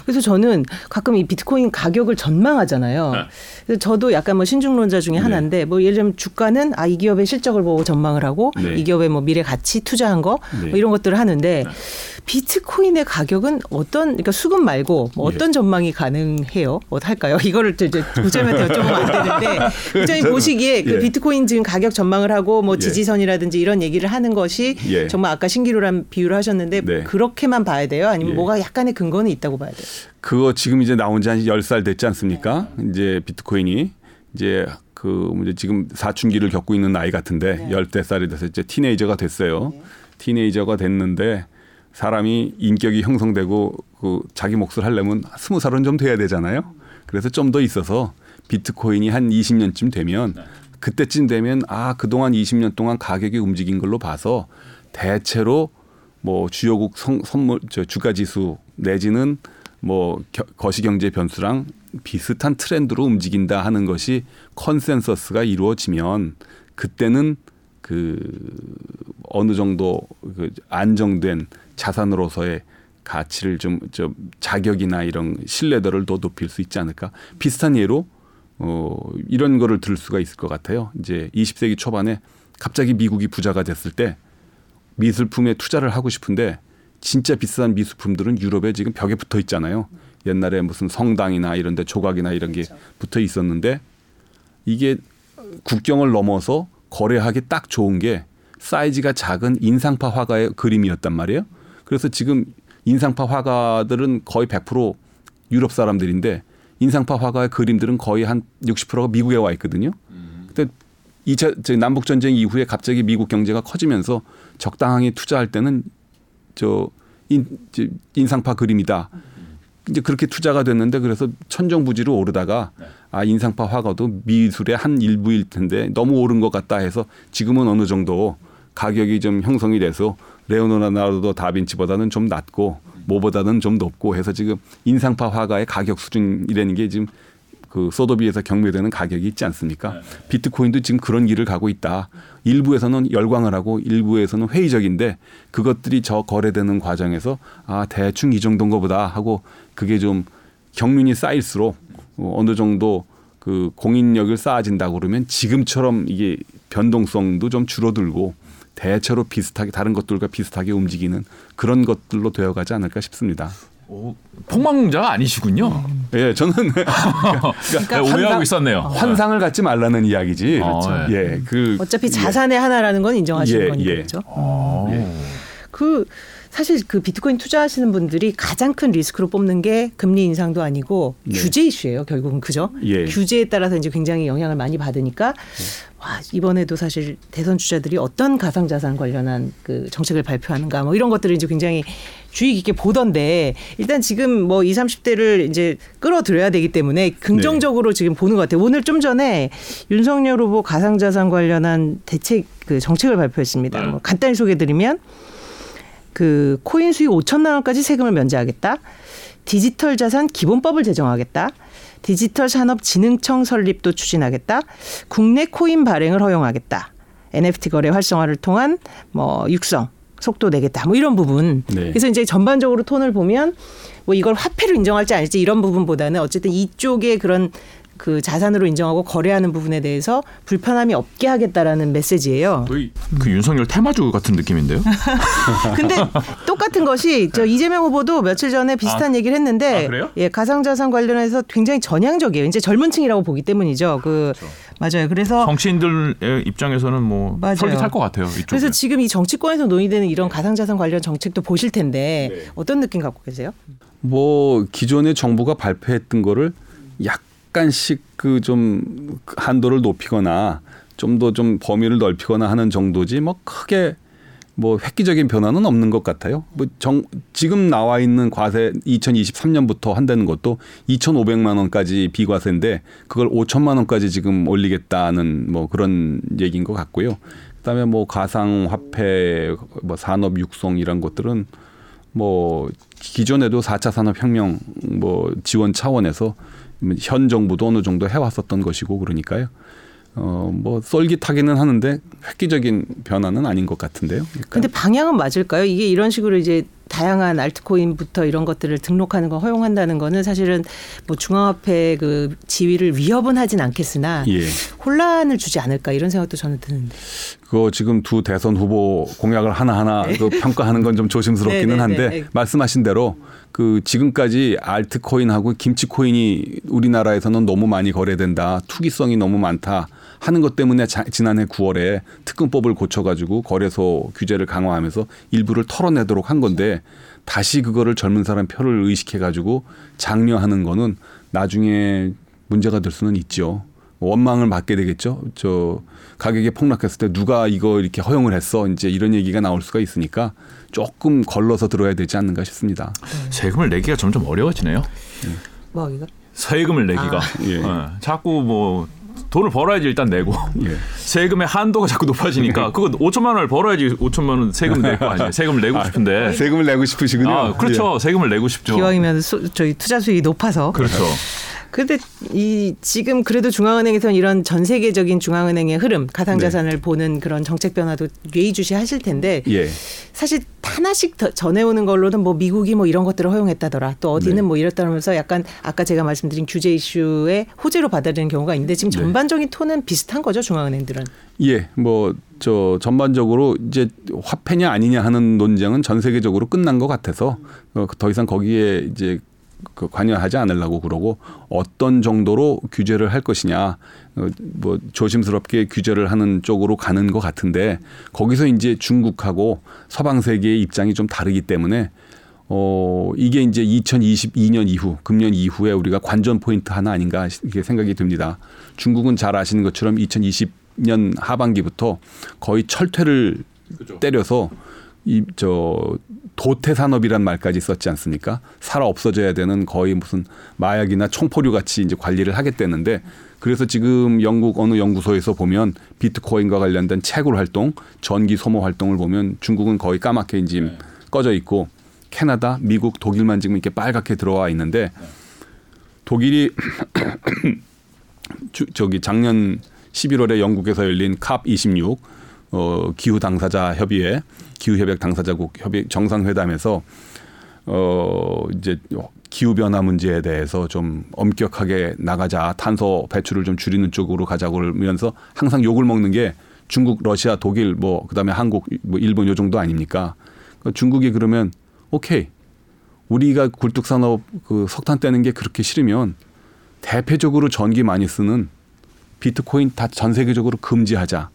[0.06, 3.12] 그래서 저는 가끔 이 비트코인 가격을 전망하잖아요.
[3.12, 3.20] 네.
[3.66, 7.63] 그래서 저도 약간 뭐 신중론자 중에 하나인데 뭐 예를 들면 주가는 아 이 기업의 실적을
[7.63, 8.76] 보고 전망을 하고 네.
[8.76, 10.70] 이 기업의 뭐 미래 가치 투자한 거 네.
[10.70, 11.66] 뭐 이런 것들을 하는데
[12.26, 15.36] 비트코인의 가격은 어떤 그러니까 수급 말고 뭐 예.
[15.36, 16.80] 어떤 전망이 가능해요?
[16.90, 17.38] 어할까요?
[17.44, 19.66] 이거를 또 이제 부장님한테 여쭤보면 안 되는데
[20.06, 21.00] 저는- 보시기에 그 예.
[21.00, 22.80] 비트코인 지금 가격 전망을 하고 뭐 예.
[22.80, 25.08] 지지선이라든지 이런 얘기를 하는 것이 예.
[25.08, 27.04] 정말 아까 신기루란 비유를 하셨는데 네.
[27.04, 28.08] 그렇게만 봐야 돼요?
[28.10, 28.36] 아니면 예.
[28.36, 29.88] 뭐가 약간의 근거는 있다고 봐야 돼요?
[30.22, 32.70] 그거 지금 이제 나온 지한 10살 됐지 않습니까?
[32.90, 33.92] 이제 비트코인이
[34.34, 39.74] 이제 그 이제 지금 사춘기를 겪고 있는 나이 같은데 열대 살이 돼서 이제 티네이저가 됐어요.
[40.18, 41.46] 틴에이저가 됐는데
[41.94, 46.74] 사람이 인격이 형성되고 그 자기 몫을 하려면 스무 살은 좀 돼야 되잖아요.
[47.06, 48.14] 그래서 좀 더 있어서
[48.50, 50.34] 비트코인이 한 20년쯤 되면
[50.80, 54.48] 그때쯤 되면 아 그동안 20년 동안 가격이 움직인 걸로 봐서
[54.92, 55.70] 대체로
[56.22, 59.38] 뭐 주요국 성, 선물 저 주가 지수 내지는
[59.80, 61.66] 뭐 겨- 거시경제 변수랑
[62.04, 64.24] 비슷한 트렌드로 움직인다 하는 것이
[64.56, 66.36] 컨센서스가 이루어지면
[66.76, 67.38] 그때는
[67.82, 68.18] 그
[69.30, 70.02] 어느 정도
[70.36, 72.63] 그 안정된 자산으로서의
[73.04, 78.06] 가치를 좀 좀 자격이나 이런 신뢰도를 더 높일 수 있지 않을까 비슷한 예로
[78.60, 78.98] 어
[79.30, 80.92] 이런 거를 들 수가 있을 것 같아요.
[81.00, 82.20] 이제 20세기 초반에
[82.60, 84.18] 갑자기 미국이 부자가 됐을 때
[84.96, 86.60] 미술품에 투자를 하고 싶은데
[87.08, 89.88] 진짜 비싼 미술품들은 유럽에 지금 벽에 붙어 있잖아요.
[90.26, 92.65] 옛날에 무슨 성당이나 이런 데 조각이나 이런 게
[93.00, 93.80] 붙어 있었는데
[94.65, 94.98] 이게
[95.63, 98.26] 국경을 넘어서 거래하기 딱 좋은 게
[98.60, 101.46] 사이즈가 작은 인상파 화가의 그림이었단 말이에요.
[101.86, 102.43] 그래서 지금
[102.84, 104.93] 인상파 화가들은 거의 100%
[105.54, 106.43] 유럽 사람들인데
[106.80, 109.91] 인상파 화가의 그림들은 거의 한 60%가 미국에 와 있거든요.
[110.54, 110.70] 근데
[111.24, 114.24] 이차 남북 전쟁 이후에 갑자기 미국 경제가 커지면서
[114.58, 115.84] 적당하게 투자할 때는
[116.58, 116.89] 저
[117.30, 117.46] 인,
[118.15, 119.10] 인상파 그림이다.
[119.89, 122.72] 이제 그렇게 투자가 됐는데 그래서 천정부지로 오르다가
[123.10, 128.36] 아 인상파 화가도 미술의 한 일부일 텐데 너무 오른 것 같다 해서 지금은 어느 정도
[128.76, 130.17] 가격이 좀 형성이 돼서
[130.50, 137.08] 레오나르도 다빈치보다는 좀 낮고 뭐보다는 좀 높고 해서 지금 인상파 화가의 가격 수준이라는 게 지금
[137.70, 140.02] 그 소도비에서 경매되는 가격이 있지 않습니까?
[140.30, 142.10] 비트코인도 지금 그런 길을 가고 있다.
[142.44, 145.18] 일부에서는 열광을 하고 일부에서는 회의적인데
[145.52, 149.42] 그것들이 저 거래되는 과정에서 아 대충 이 정도인 거보다 하고
[149.76, 150.26] 그게 좀
[150.74, 151.76] 경륜이 쌓일수록
[152.18, 153.06] 어, 어느 정도
[153.40, 156.38] 그 공인력을 쌓아진다고 그러면 지금처럼 이게
[156.70, 158.34] 변동성도 좀 줄어들고
[158.76, 161.26] 대체로 비슷하게 다른 것들과 비슷하게 움직이는
[161.56, 163.50] 그런 것들로 되어가지 않을까 싶습니다.
[163.89, 164.13] 오,
[164.47, 165.84] 폭망자가 아니시군요.
[166.13, 168.80] 예, 저는 그러니까 오해하고 환상- 있었네요.
[168.82, 170.60] 환상을 갖지 말라는 이야기지.
[170.60, 170.89] 그렇죠.
[171.12, 173.95] 예, 그 어차피 자산의 하나라는 건 인정하시는 예, 거니까 예.
[173.95, 174.21] 그렇죠.
[174.26, 174.88] 어.
[175.71, 176.06] 그
[176.58, 181.38] 사실 그 비트코인 투자하시는 분들이 가장 큰 리스크로 뽑는 게 금리 인상도 아니고 네.
[181.38, 182.04] 규제 이슈예요.
[182.06, 182.72] 결국은 그죠?
[182.82, 183.06] 예.
[183.06, 185.36] 규제에 따라서 이제 굉장히 영향을 많이 받으니까
[186.00, 191.36] 와 이번에도 사실 대선 주자들이 어떤 가상 자산 관련한 그 정책을 발표하는가 뭐 이런 것들을
[191.36, 191.84] 이제 굉장히
[192.32, 198.36] 주의 깊게 보던데 일단 지금 뭐 20, 30대를 이제 끌어들여야 되기 때문에 긍정적으로 지금 보는
[198.36, 198.63] 것 같아요.
[198.63, 199.52] 오늘 좀 전에
[199.91, 203.80] 윤석열 후보 가상 자산 관련한 대책 그 정책을 발표했습니다.
[203.84, 204.98] 뭐 간단히 소개드리면
[206.18, 208.78] 그 코인 수익 5천만 원까지 세금을 면제하겠다.
[209.46, 211.52] 디지털 자산 기본법을 제정하겠다.
[212.02, 214.62] 디지털 산업 진흥청 설립도 추진하겠다.
[215.10, 216.92] 국내 코인 발행을 허용하겠다.
[217.36, 218.80] NFT 거래 활성화를 통한
[219.12, 220.88] 뭐 육성 속도 내겠다.
[220.88, 221.64] 뭐 이런 부분.
[221.68, 221.90] 네.
[221.90, 223.54] 그래서 이제 전반적으로 톤을 보면
[224.06, 227.52] 뭐 이걸 화폐로 인정할지 아닐지 이런 부분보다는 어쨌든 이쪽에 그런
[227.98, 232.66] 그 자산으로 인정하고 거래하는 부분에 대해서 불편함이 없게 하겠다라는 메시지예요.
[232.68, 234.82] 거의 그 윤석열 테마주 같은 느낌인데요.
[235.76, 235.96] 근데
[236.46, 240.10] 똑같은 것이 저 이재명 후보도 며칠 전에 비슷한 얘기를 했는데 아?
[240.18, 242.46] 예, 가상자산 관련해서 굉장히 전향적이에요.
[242.46, 244.02] 이제 젊은 층이라고 보기 때문이죠.
[244.04, 244.34] 그
[244.80, 245.10] 맞아요.
[245.10, 247.56] 그래서 정치인들의 입장에서는 뭐 맞아요.
[247.56, 248.26] 솔깃할 것 같아요.
[248.28, 248.46] 이쪽에.
[248.48, 252.42] 그래서 지금 이 정치권에서 논의되는 이런 가상자산 관련 정책도 보실 텐데 네.
[252.56, 253.52] 어떤 느낌 갖고 계세요?
[254.02, 256.54] 뭐 기존의 정부가 발표했던 거를
[257.04, 257.22] 약
[257.58, 260.62] 간씩 그 좀 한도를 높이거나
[260.98, 263.96] 좀더좀 범위를 넓히거나 하는 정도지 뭐 크게
[264.56, 266.43] 뭐 획기적인 변화는 없는 것 같아요.
[266.54, 270.58] 뭐 정, 지금 나와 있는 과세 2023년부터 한다는 것도
[270.89, 277.17] 2,500만 원까지 비과세인데 그걸 5천만 원까지 지금 올리겠다는 뭐 그런 얘기인 것 같고요.
[277.58, 281.46] 그다음에 뭐 가상 화폐 뭐 산업 육성 이런 것들은
[282.13, 286.34] 뭐 기존에도 4차 산업 혁명 뭐 지원 차원에서
[287.00, 289.48] 현 정부도 어느 정도 해왔었던 것이고 그러니까요.
[290.16, 294.26] 어 뭐 쏠깃하기는 하는데 획기적인 변화는 아닌 것 같은데요.
[294.32, 295.63] 그러니까 근데 방향은 맞을까요?
[295.66, 300.63] 이게 이런 식으로 이제 다양한 알트코인부터 이런 것들을 등록하는 거 허용한다는 거는 사실은
[301.08, 304.41] 뭐 중앙화폐 그 지위를 위협은 하진 않겠으나 예.
[304.86, 306.93] 혼란을 주지 않을까 이런 생각도 저는 드는데.
[307.47, 312.10] 그거 지금 두 대선 후보 공약을 하나하나 그 평가하는 건 좀 조심스럽기는 네, 네, 한데
[312.10, 312.28] 네, 네.
[312.34, 313.17] 말씀하신 대로
[313.52, 318.60] 그 지금까지 알트코인하고 김치코인이 우리나라에서는 너무 많이 거래된다.
[318.67, 319.88] 투기성이 너무 많다.
[320.20, 326.82] 하는 것 때문에 자, 지난해 9월에 특근법을 고쳐가지고 거래소 규제를 강화하면서 일부를 털어내도록 한 건데
[327.26, 329.64] 다시 그거를 젊은 사람 표를 의식해가지고
[329.98, 330.98] 장려하는 거는
[331.32, 332.14] 나중에
[332.48, 333.64] 문제가 될 수는 있죠.
[334.00, 335.22] 원망을 받게 되겠죠.
[335.34, 335.82] 저
[336.20, 340.34] 가격이 폭락했을 때 누가 이거 이렇게 허용을 했어 이제 이런 얘기가 나올 수가 있으니까
[340.72, 342.94] 조금 걸러서 들어야 되지 않는가 싶습니다.
[343.32, 344.84] 세금을 내기가 점점 어려워지네요.
[345.72, 346.06] 뭐 하기가?
[346.34, 347.64] 세금을 내기가 예.
[347.64, 348.88] 어, 자꾸 뭐
[349.30, 350.78] 돈을 벌어야지 일단 내고 예.
[350.96, 355.32] 세금의 한도가 자꾸 높아지니까 그거 5천만 원을 벌어야지 5천만 원 세금 낼 거 아니에요.
[355.32, 357.30] 세금을 내고 싶은데 세금을 내고 싶으시군요.
[357.30, 358.00] 아 그렇죠.
[358.00, 358.76] 세금을 내고 싶죠.
[358.76, 360.72] 기왕이면 수, 저희 투자 수익이 높아서.
[360.72, 361.04] 그렇죠.
[361.72, 361.98] 근데
[362.34, 369.00] 이 지금 그래도 중앙은행에서는 이런 전 세계적인 중앙은행의 흐름, 가상자산을 보는 그런 정책 변화도 예의주시하실
[369.00, 369.64] 텐데 예.
[369.64, 369.68] 예.
[370.14, 373.96] 사실 하나씩 더 전해오는 걸로는 뭐 미국이 뭐 이런 것들을 허용했다더라.
[374.00, 374.42] 또 어디는 네.
[374.42, 379.00] 뭐 이랬다면서 약간 아까 제가 말씀드린 규제 이슈의 호재로 받아들이는 경우가 있는데 지금 네.
[379.00, 381.04] 전반적인 톤은 비슷한 거죠 중앙은행들은.
[381.42, 383.88] 예, 뭐 저 전반적으로 이제
[384.24, 387.38] 화폐냐 아니냐 하는 논쟁은 전 세계적으로 끝난 것 같아서
[387.74, 389.20] 어, 더 이상 거기에 이제
[389.74, 391.17] 그 관여하지 않으려고 그러고
[391.50, 393.78] 어떤 정도로 규제를 할 것이냐
[394.15, 397.80] 어, 뭐 조심스럽게 규제를 하는 쪽으로 가는 것 같은데
[398.13, 401.89] 거기서 이제 중국하고 서방 세계의 입장이 좀 다르기 때문에
[402.50, 408.38] 어 이게 이제 2022년 이후 금년 이후에 우리가 관전 포인트 하나 아닌가 이렇게 생각이 듭니다.
[408.78, 412.00] 중국은 잘 아시는 것처럼 2020년 하반기부터
[412.39, 413.43] 거의 철퇴를
[414.00, 414.50] 때려서
[415.04, 415.98] 이저
[416.38, 418.39] 도태 산업이란 말까지 썼지 않습니까?
[418.62, 420.23] 살아 없어져야 되는 거의 무슨
[420.58, 423.02] 마약이나 총포류 같이 이제 관리를 하겠다는데
[423.39, 429.78] 그래서 지금 영국 어느 연구소에서 보면 비트코인과 관련된 채굴 활동, 전기 소모 활동을 보면 중국은
[429.78, 430.78] 거의 까맣게 이제
[431.12, 431.67] 꺼져 있고
[432.12, 434.91] 캐나다, 미국, 독일만 지금 이렇게 빨갛게 들어와 있는데
[436.06, 436.52] 독일이
[438.54, 439.60] 주, 저기 작년
[439.91, 441.97] 11월에 영국에서 열린 캅26
[442.52, 444.22] 어, 기후 당사자 협의회
[444.60, 446.82] 기후 협약 당사자국 협의 정상회담에서
[447.66, 448.80] 어 이제
[449.30, 455.64] 기후 변화 문제에 대해서 좀 엄격하게 나가자 탄소 배출을 좀 줄이는 쪽으로 가자고 그러면서 항상
[455.64, 456.34] 욕을 먹는 게
[456.70, 460.16] 중국, 러시아, 독일 뭐 그다음에 한국, 뭐 일본 요 정도 아닙니까?
[460.60, 461.52] 그러니까 중국이 그러면
[461.92, 462.28] 오케이
[463.10, 466.16] 우리가 굴뚝 산업 그 석탄 떼는 게 그렇게 싫으면
[466.82, 468.50] 대표적으로 전기 많이 쓰는
[469.20, 471.30] 비트코인 다 전 세계적으로 금지하자.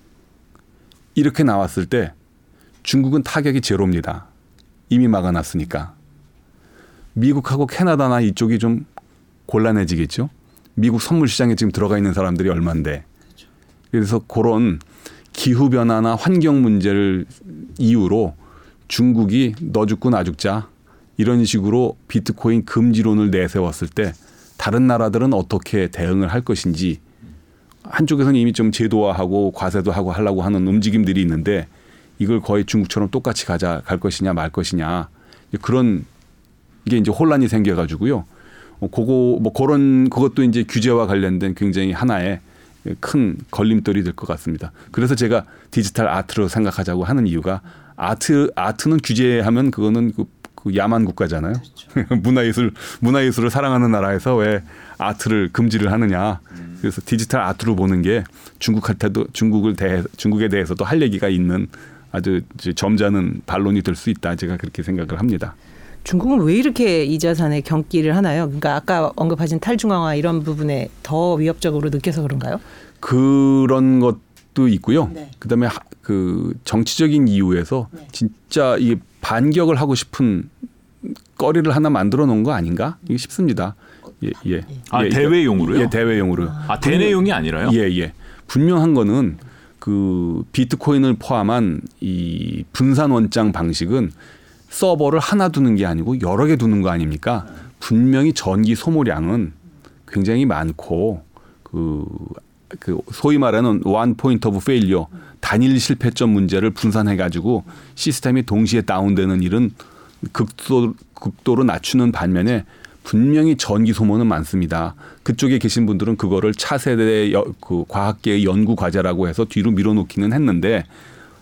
[1.15, 2.13] 이렇게 나왔을 때
[2.83, 4.27] 중국은 타격이 제로입니다.
[4.89, 5.95] 이미 막아놨으니까
[7.15, 8.87] 미국하고 캐나다나 이쪽이 좀
[9.47, 10.31] 곤란해지겠죠.
[10.75, 13.05] 미국 선물 시장에 지금 들어가 있는 사람들이 얼만데.
[13.91, 14.81] 그래서 그런
[15.33, 17.27] 기후 변화나 환경 문제를
[17.79, 18.35] 이유로
[18.89, 20.69] 중국이 너 죽고 나 죽자
[21.17, 24.13] 이런 식으로 비트코인 금지론을 내세웠을 때
[24.57, 27.01] 다른 나라들은 어떻게 대응을 할 것인지
[27.93, 31.69] 한쪽에서는 이미 좀 제도화하고 과세도 하고 하려고 하는 움직임들이 있는데
[32.19, 35.09] 이걸 거의 중국처럼 똑같이 가자 갈 것이냐 말 것이냐
[35.61, 36.05] 그런
[36.89, 38.25] 게 이제 혼란이 생겨가지고요.
[38.81, 42.41] 어, 그거 뭐 그런 그것도 이제 규제와 관련된 굉장히 하나의
[42.99, 44.73] 큰 걸림돌이 될 것 같습니다.
[44.91, 47.61] 그래서 제가 디지털 아트로 생각하자고 하는 이유가
[47.97, 50.25] 아트 아트는 규제하면 그거는 그,
[50.55, 51.53] 그 야만 국가잖아요.
[51.53, 52.17] 그렇죠.
[52.23, 54.63] 문화예술 문화예술을 사랑하는 나라에서 왜
[54.99, 56.41] 아트를 금지를 하느냐.
[56.83, 58.25] 그래서 디지털 아트로 보는 게
[58.59, 61.69] 중국한테도 중국을 대 중국에 대해서도 할 얘기가 있는
[62.11, 62.41] 아주
[62.75, 64.35] 점잖은 반론이 될 수 있다.
[64.35, 65.55] 제가 그렇게 생각을 합니다.
[66.03, 68.47] 중국은 왜 이렇게 이 자산에 경기를 하나요?
[68.47, 72.61] 그러니까 아까 언급하신 탈중앙화 이런 부분에 더 위협적으로 느껴서 그런가요?
[72.99, 75.09] 그런 것도 있고요.
[75.15, 75.31] 네.
[75.39, 75.69] 그다음에
[76.03, 78.09] 그 정치적인 이유에서 네.
[78.11, 80.51] 진짜 이 반격을 하고 싶은
[81.39, 83.77] 거리를 하나 만들어 놓은 거 아닌가 싶습니다.
[84.25, 84.61] 예, 예.
[84.91, 85.81] 아 예, 대외용으로요?
[85.81, 86.49] 예, 대외용으로.
[86.69, 87.71] 아 대내용이 아니라요?
[87.73, 88.13] 예, 예.
[88.47, 89.39] 분명한 거는
[89.79, 94.13] 그 비트코인을 포함한 이 분산 원장 방식은
[94.69, 97.47] 서버를 하나 두는 게 아니고 여러 개 두는 거 아닙니까?
[97.81, 99.53] 분명히 전기 소모량은
[100.07, 101.25] 굉장히 많고
[101.65, 102.05] 그,
[102.79, 105.09] 그 소위 말하는 one point of failure
[105.41, 107.65] 단일 실패점 문제를 분산해 가지고
[107.97, 109.73] 시스템이 동시에 다운되는 일은
[110.31, 112.65] 극도 극도로 낮추는 반면에
[113.03, 114.95] 분명히 전기 소모는 많습니다.
[115.23, 120.85] 그쪽에 계신 분들은 그거를 차세대 그 과학계의 연구 과제라고 해서 뒤로 밀어놓기는 했는데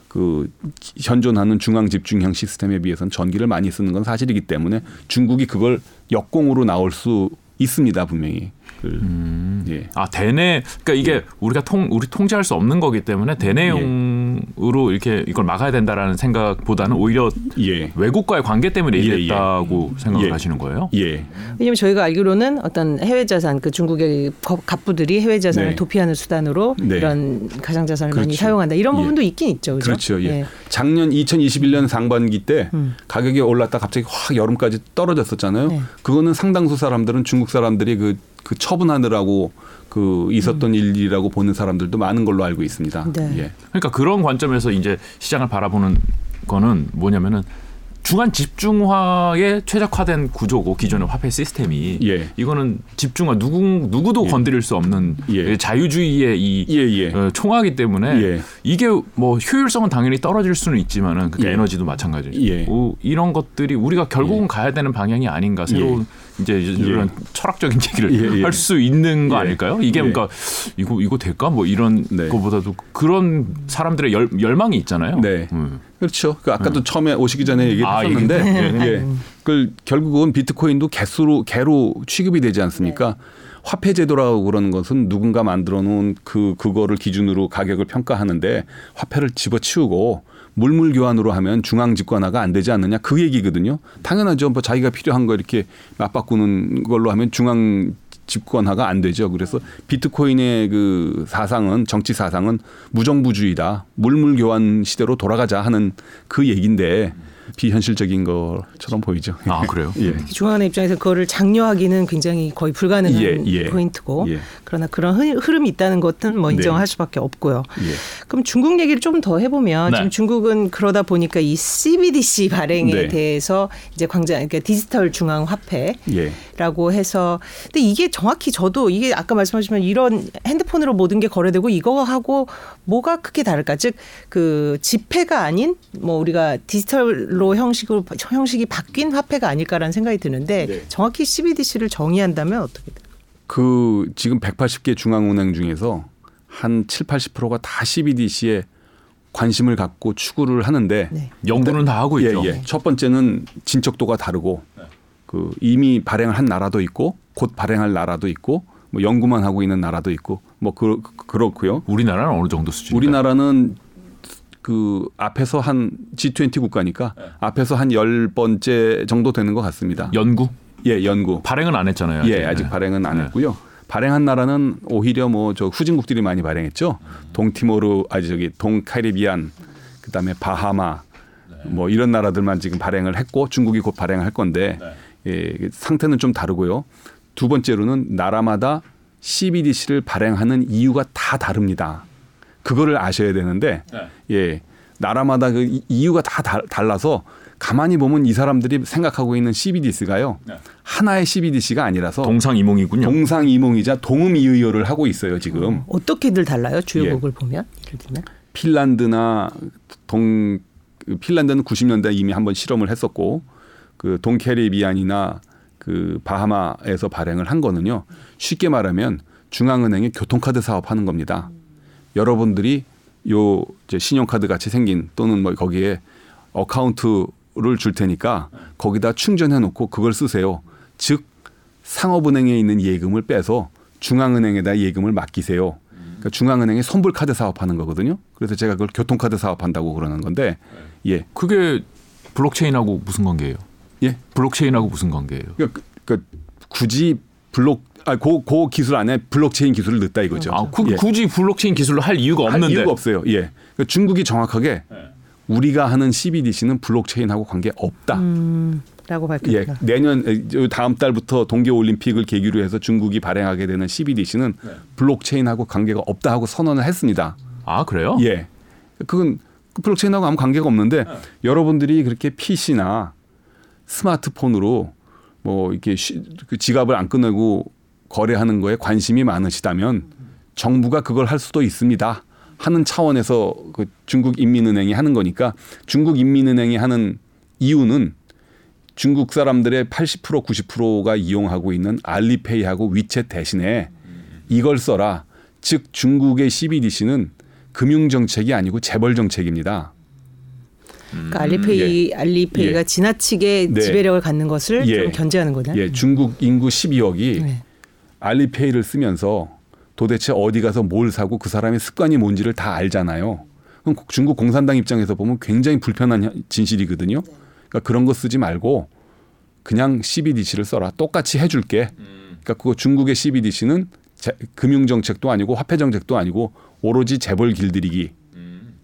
[0.09, 0.51] 그
[0.97, 6.91] 현존하는 중앙 집중형 시스템에 비해서는 전기를 많이 쓰는 건 사실이기 때문에 중국이 그걸 역공으로 나올
[6.91, 8.51] 수 있습니다 분명히.
[8.81, 9.65] 그, 음.
[9.69, 9.89] 예.
[9.95, 11.23] 아 대내 그러니까 이게 예.
[11.41, 14.93] 우리가 통 우리 통제할 수 없는 거기 때문에 대내용으로 예.
[14.93, 17.93] 이렇게 이걸 막아야 된다라는 생각보다는 오히려 예.
[17.95, 19.07] 외국과의 관계 때문에 예, 예.
[19.07, 20.89] 이랬다고 생각을 하시는 거예요?
[20.95, 21.25] 예.
[21.59, 24.33] 왜냐하면 저희가 알기로는 어떤 해외 자산 그 중국의
[24.67, 25.77] 갑부들이 해외 자산을 네.
[25.77, 26.97] 도피하는 수단으로 네.
[26.97, 28.27] 이런 가상 자산을 그렇죠.
[28.27, 29.79] 많이 사용한다 이런 부분도 있긴 있죠.
[29.79, 30.17] 그렇죠?
[30.17, 30.23] 그렇죠.
[30.25, 30.47] 예.
[30.69, 32.95] 작년 2021년 상반기 때 음.
[33.09, 35.69] 가격이 올랐다 갑자기 확 여름까지 떨어졌었잖아요.
[35.69, 35.81] 네.
[36.03, 39.53] 그거는 상당수 사람들은 중국 사람들이 그 그 처분하느라고
[39.89, 40.75] 그 있었던 음.
[40.75, 43.13] 일이라고 보는 사람들도 많은 걸로 알고 있습니다.
[43.13, 43.39] 네.
[43.39, 43.53] 예.
[43.69, 45.97] 그러니까 그런 관점에서 이제 시장을 바라보는
[46.47, 47.43] 거는 뭐냐면은
[48.03, 52.29] 중간 집중화에 최적화된 구조고 기존의 화폐 시스템이 예.
[52.37, 54.31] 이거는 집중화 누구 누구도 예.
[54.31, 55.57] 건드릴 수 없는 예.
[55.57, 57.13] 자유주의의 이 예, 예.
[57.13, 58.41] 어, 총화기 때문에 예.
[58.63, 64.73] 이게 뭐 효율성은 당연히 떨어질 수는 있지만은 그 에너지도 마찬가지고 이런 것들이 우리가 결국은 가야
[64.73, 66.07] 되는 방향이 아닌가 새로운
[66.41, 69.79] 이제 이런 철학적인 얘기를 할수 있는 거 아닐까요?
[69.81, 70.29] 이게 그러니까
[70.77, 72.29] 이거 이거 될까 뭐 이런 네.
[72.29, 75.21] 거보다도 그런 사람들의 열, 열망이 있잖아요.
[75.21, 75.49] 네.
[75.53, 75.81] 음.
[75.99, 76.37] 그렇죠.
[76.43, 76.85] 그 아까도 음.
[76.85, 79.07] 처음에 오시기 전에 얘기했었는데 아, 예.
[79.45, 83.17] 그 결국은 비트코인도 개수로 개로 취급이 되지 않습니까?
[83.19, 83.25] 네.
[83.63, 90.23] 화폐 제도라고 그러는 것은 누군가 만들어 놓은 그 그거를 기준으로 가격을 평가하는데 화폐를 집어치우고
[90.55, 93.79] 물물 교환으로 하면 중앙 집권화가 안 되지 않느냐 그 얘기거든요.
[94.03, 94.51] 당연하죠.
[94.51, 95.67] 뭐 자기가 필요한 거 이렇게
[95.99, 97.95] 맞바꾸는 걸로 하면 중앙
[98.27, 99.31] 집권화가 안 되죠.
[99.31, 99.59] 그래서
[99.89, 102.59] 비트코인의 그 사상은 정치 사상은
[102.93, 103.87] 무정부주의다.
[103.95, 105.93] 물물 교환 시대로 돌아가자 하는
[106.29, 107.13] 그 얘기인데
[107.57, 109.35] 비현실적인 것처럼 보이죠.
[109.47, 109.93] 아 그래요?
[109.99, 110.17] 예.
[110.27, 113.65] 중앙의 입장에서 그거를 장려하기는 굉장히 거의 불가능한 예, 예.
[113.71, 114.39] 포인트고 예.
[114.65, 116.91] 그러나 그런 흐름이 있다는 것은 뭐 인정할 네.
[116.91, 117.63] 수밖에 없고요.
[117.81, 117.93] 예.
[118.29, 119.97] 그럼 중국 얘기를 좀 더 해보면 네.
[119.99, 123.09] 지금 중국은 그러다 보니까 이 CBDC 발행에 네.
[123.09, 126.97] 대해서 이제 광장 그러니까 디지털 중앙 화폐라고 예.
[126.97, 132.49] 해서 근데 이게 정확히 저도 이게 아까 말씀하시면 이런 핸드폰으로 모든 게 거래되고 이거하고
[132.85, 133.77] 뭐가 크게 다를까?
[133.77, 133.95] 즉
[134.29, 140.85] 그 지폐가 아닌 뭐 우리가 디지털 로 형식으로 형식이 바뀐 화폐가 아닐까라는 생각이 드는데 네.
[140.89, 143.15] 정확히 CBDC를 정의한다면 어떻게 될까요?
[143.47, 146.05] 그 지금 180개 중앙은행 중에서
[146.47, 148.65] 한 7, 80%가 다 CBDC에
[149.33, 151.31] 관심을 갖고 추구를 하는데 네.
[151.47, 152.45] 연구는 다 하고 있죠.
[152.45, 152.63] 예, 예.
[152.67, 154.63] 첫 번째는 진척도가 다르고
[155.25, 160.11] 그 이미 발행을 한 나라도 있고 곧 발행할 나라도 있고 뭐 연구만 하고 있는 나라도
[160.11, 161.83] 있고 뭐 그, 그렇고요.
[161.87, 162.99] 우리나라는 어느 정도 수준?
[162.99, 163.77] 우리나라는
[164.63, 167.25] 그 앞에서 한 G20 국가니까 네.
[167.41, 170.11] 앞에서 한 열 번째 정도 되는 것 같습니다.
[170.15, 170.49] 연구?
[170.87, 171.41] 예, 연구.
[171.43, 172.21] 발행은 안 했잖아요.
[172.21, 172.31] 아직.
[172.33, 172.71] 예, 아직 네.
[172.71, 173.25] 발행은 안 네.
[173.25, 173.57] 했고요.
[173.89, 176.99] 발행한 나라는 오히려 뭐 저 후진국들이 많이 발행했죠.
[177.33, 179.51] 동티모르 아니 저기 동카리비안
[180.03, 181.01] 그다음에 바하마
[181.51, 181.57] 네.
[181.71, 184.79] 뭐 이런 나라들만 지금 발행을 했고 중국이 곧 발행을 할 건데
[185.25, 185.57] 네.
[185.63, 186.85] 예, 상태는 좀 다르고요.
[187.35, 188.83] 두 번째로는 나라마다
[189.21, 192.05] CBDC를 발행하는 이유가 다 다릅니다.
[192.63, 194.09] 그거를 아셔야 되는데 네.
[194.31, 194.61] 예
[194.99, 197.25] 나라마다 그 이유가 다 달라서
[197.59, 200.55] 가만히 보면 이 사람들이 생각하고 있는 CBDC가요 네.
[200.83, 203.05] 하나의 CBDC가 아니라서 동상이몽이군요.
[203.05, 205.83] 동상이몽이자 동음이의어를 하고 있어요 지금.
[205.87, 207.35] 어, 떻게들 달라요 주요국을 예.
[207.35, 209.51] 보면 예를 들면 핀란드나
[210.07, 210.59] 동
[211.21, 213.43] 핀란드는 90년대 이미 한번 실험을 했었고
[213.97, 215.41] 그 동캐리비안이나
[215.79, 218.05] 그 바하마에서 발행을 한 거는요
[218.39, 221.51] 쉽게 말하면 중앙은행의 교통카드 사업하는 겁니다.
[222.17, 222.85] 여러분들이
[223.31, 226.01] 요 이제 신용카드 같이 생긴 또는 뭐 거기에
[226.53, 228.49] 어카운트를 줄 테니까
[228.79, 230.63] 거기다 충전해 놓고 그걸 쓰세요.
[230.99, 231.25] 즉
[231.83, 235.79] 상업은행에 있는 예금을 빼서 중앙은행에다 예금을 맡기세요.
[236.21, 238.19] 그러니까 중앙은행이 선불 카드 사업하는 거거든요.
[238.35, 240.59] 그래서 제가 그걸 교통카드 사업한다고 그러는 건데,
[241.07, 241.25] 예.
[241.33, 241.83] 그게
[242.35, 243.57] 블록체인하고 무슨 관계예요?
[244.03, 244.17] 예.
[244.35, 245.45] 블록체인하고 무슨 관계예요?
[245.57, 246.29] 그러니까, 그러니까
[246.69, 247.19] 굳이
[247.53, 250.51] 블록 아, 그, 그 기술 안에 블록체인 기술을 넣었다 이거죠.
[250.53, 250.97] 아, 그, 예.
[250.97, 252.67] 굳이 블록체인 기술을 할 이유가 없는데.
[252.67, 253.23] 할 이유가 없어요.
[253.27, 253.51] 예.
[253.75, 254.97] 그러니까 중국이 정확하게 네.
[255.49, 258.19] 우리가 하는 CBDC는 블록체인하고 관계 없다.
[258.19, 259.53] 음, 라고 밝혔다.
[259.53, 259.67] 예.
[259.81, 264.71] 내년 다음 달부터 동계 올림픽을 계기로 해서 중국이 발행하게 되는 CBDC는 네.
[264.97, 267.37] 블록체인하고 관계가 없다 하고 선언을 했습니다.
[267.65, 268.17] 아, 그래요?
[268.23, 268.47] 예.
[269.07, 269.39] 그건
[269.83, 271.11] 블록체인하고 아무 관계가 없는데 네.
[271.45, 273.13] 여러분들이 그렇게 PC나
[273.87, 274.93] 스마트폰으로
[275.43, 275.97] 뭐 이렇게
[276.47, 277.73] 그 지갑을 안 꺼내고
[278.11, 280.05] 거래하는 거에 관심이 많으시다면
[280.55, 282.25] 정부가 그걸 할 수도 있습니다.
[282.59, 285.55] 하는 차원에서 그 중국 인민은행이 하는 거니까
[285.87, 287.19] 중국 인민은행이 하는
[287.59, 288.15] 이유는
[288.95, 293.89] 중국 사람들의 80% 90%가 이용하고 있는 알리페이하고 위챗 대신에
[294.51, 295.25] 이걸 써라.
[295.63, 297.31] 즉 중국의 CBDC는
[297.73, 299.95] 금융 정책이 아니고 재벌 정책입니다.
[301.11, 302.15] 그러니까 알리페이 예.
[302.15, 302.85] 알리페이가 예.
[302.85, 303.81] 지나치게 네.
[303.81, 305.03] 지배력을 갖는 것을 예.
[305.03, 305.77] 좀 견제하는 거냐?
[305.77, 307.63] 예, 중국 인구 12억이 네.
[308.21, 309.49] 알리페이를 쓰면서
[309.97, 313.45] 도대체 어디 가서 뭘 사고 그 사람의 습관이 뭔지를 다 알잖아요.
[313.83, 317.23] 그럼 중국 공산당 입장에서 보면 굉장히 불편한 진실이거든요.
[317.23, 318.89] 그러니까 그런 거 쓰지 말고
[319.63, 320.91] 그냥 CBDC를 써라.
[320.97, 321.91] 똑같이 해줄게.
[321.97, 323.89] 그러니까 그거 중국의 CBDC는
[324.55, 326.53] 금융 정책도 아니고 화폐 정책도 아니고
[326.83, 328.13] 오로지 재벌 길들이기,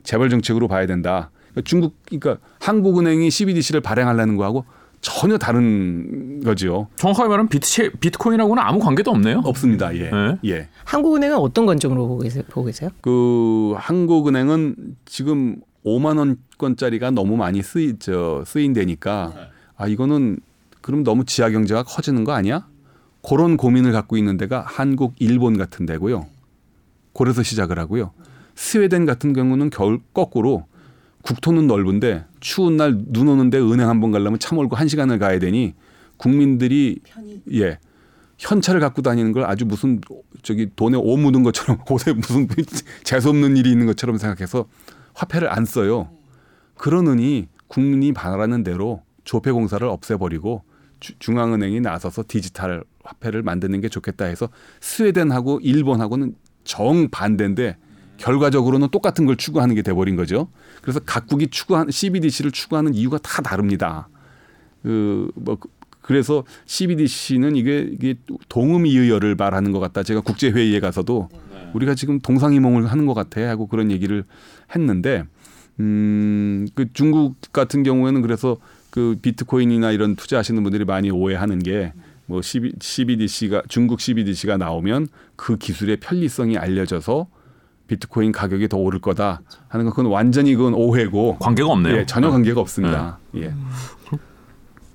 [0.03, 1.30] 재벌 정책으로 봐야 된다.
[1.51, 4.64] 그러니까 중국, 그러니까 한국은행이 CBDC를 발행하려는 거하고
[5.01, 6.89] 전혀 다른 거죠.
[6.97, 9.43] 정확하게 말하면 비트, 비트코인하고는 아무 관계도 없네요.
[9.45, 9.95] 없습니다.
[9.97, 10.11] 예.
[10.11, 10.39] 네.
[10.47, 10.69] 예.
[10.85, 12.43] 한국은행은 어떤 관점으로 보고 계세요?
[12.49, 12.91] 보고 계세요?
[13.01, 19.33] 그 한국은행은 지금 5만 원권짜리가 너무 많이 쓰이 저 쓰인다니까
[19.77, 20.39] 아 이거는
[20.81, 22.67] 그럼 너무 지하 경제가 커지는 거 아니야?
[23.23, 26.27] 그런 고민을 갖고 있는 데가 한국, 일본 같은 데고요.
[27.13, 28.13] 그래서 시작을 하고요.
[28.55, 30.67] 스웨덴 같은 경우는 겨울 거꾸로
[31.27, 35.39] 국토는 넓은데 추운 날 눈 오는데 은행 한 번 가려면 차 몰고 한 시간을 가야
[35.39, 35.74] 되니
[36.16, 37.43] 국민들이 편의.
[37.55, 37.79] 예
[38.39, 40.01] 현찰을 갖고 다니는 걸 아주 무슨
[40.43, 42.47] 저기 돈에 오 묻은 것처럼 곳에 무슨
[43.03, 44.66] 재수 없는 일이 있는 것처럼 생각해서
[45.14, 46.11] 화폐를 안 써요.
[46.77, 50.62] 그러느니 국민이 바라는 대로 조폐 공사를 없애버리고
[51.01, 54.49] 주, 중앙은행이 나서서 디지털 화폐를 만드는 게 좋겠다 해서
[54.81, 57.77] 스웨덴하고 일본하고는 정 반대인데
[58.17, 60.49] 결과적으로는 똑같은 걸 추구하는 게 돼버린 거죠.
[60.83, 64.09] 그래서 각국이 추구하는 CBDC를 추구하는 이유가 다 다릅니다.
[64.83, 65.59] 그뭐
[66.01, 68.14] 그래서 CBDC는 이게 이게
[68.49, 70.03] 동음이의어를 말하는 것 같다.
[70.03, 71.71] 제가 국제 회의에 가서도 네.
[71.75, 74.25] 우리가 지금 동상이몽을 하는 것 같아 하고 그런 얘기를
[74.75, 75.25] 했는데
[75.81, 78.57] 음그 중국 같은 경우에는 그래서
[78.91, 81.93] 그 비트코인이나 이런 투자하시는 분들이 많이 오해하는 게
[82.27, 87.29] 뭐 CBDC가 중국 CBDC가 나오면 그 기술의 편리성이 알려져서
[87.87, 91.97] 비트코인 가격이 더 오를 거다 하는 건 그건 완전히 그건 오해고 관계가 없네요.
[91.97, 92.32] 예, 전혀 네.
[92.32, 93.18] 관계가 없습니다.
[93.32, 93.43] 네.
[93.43, 93.55] 예.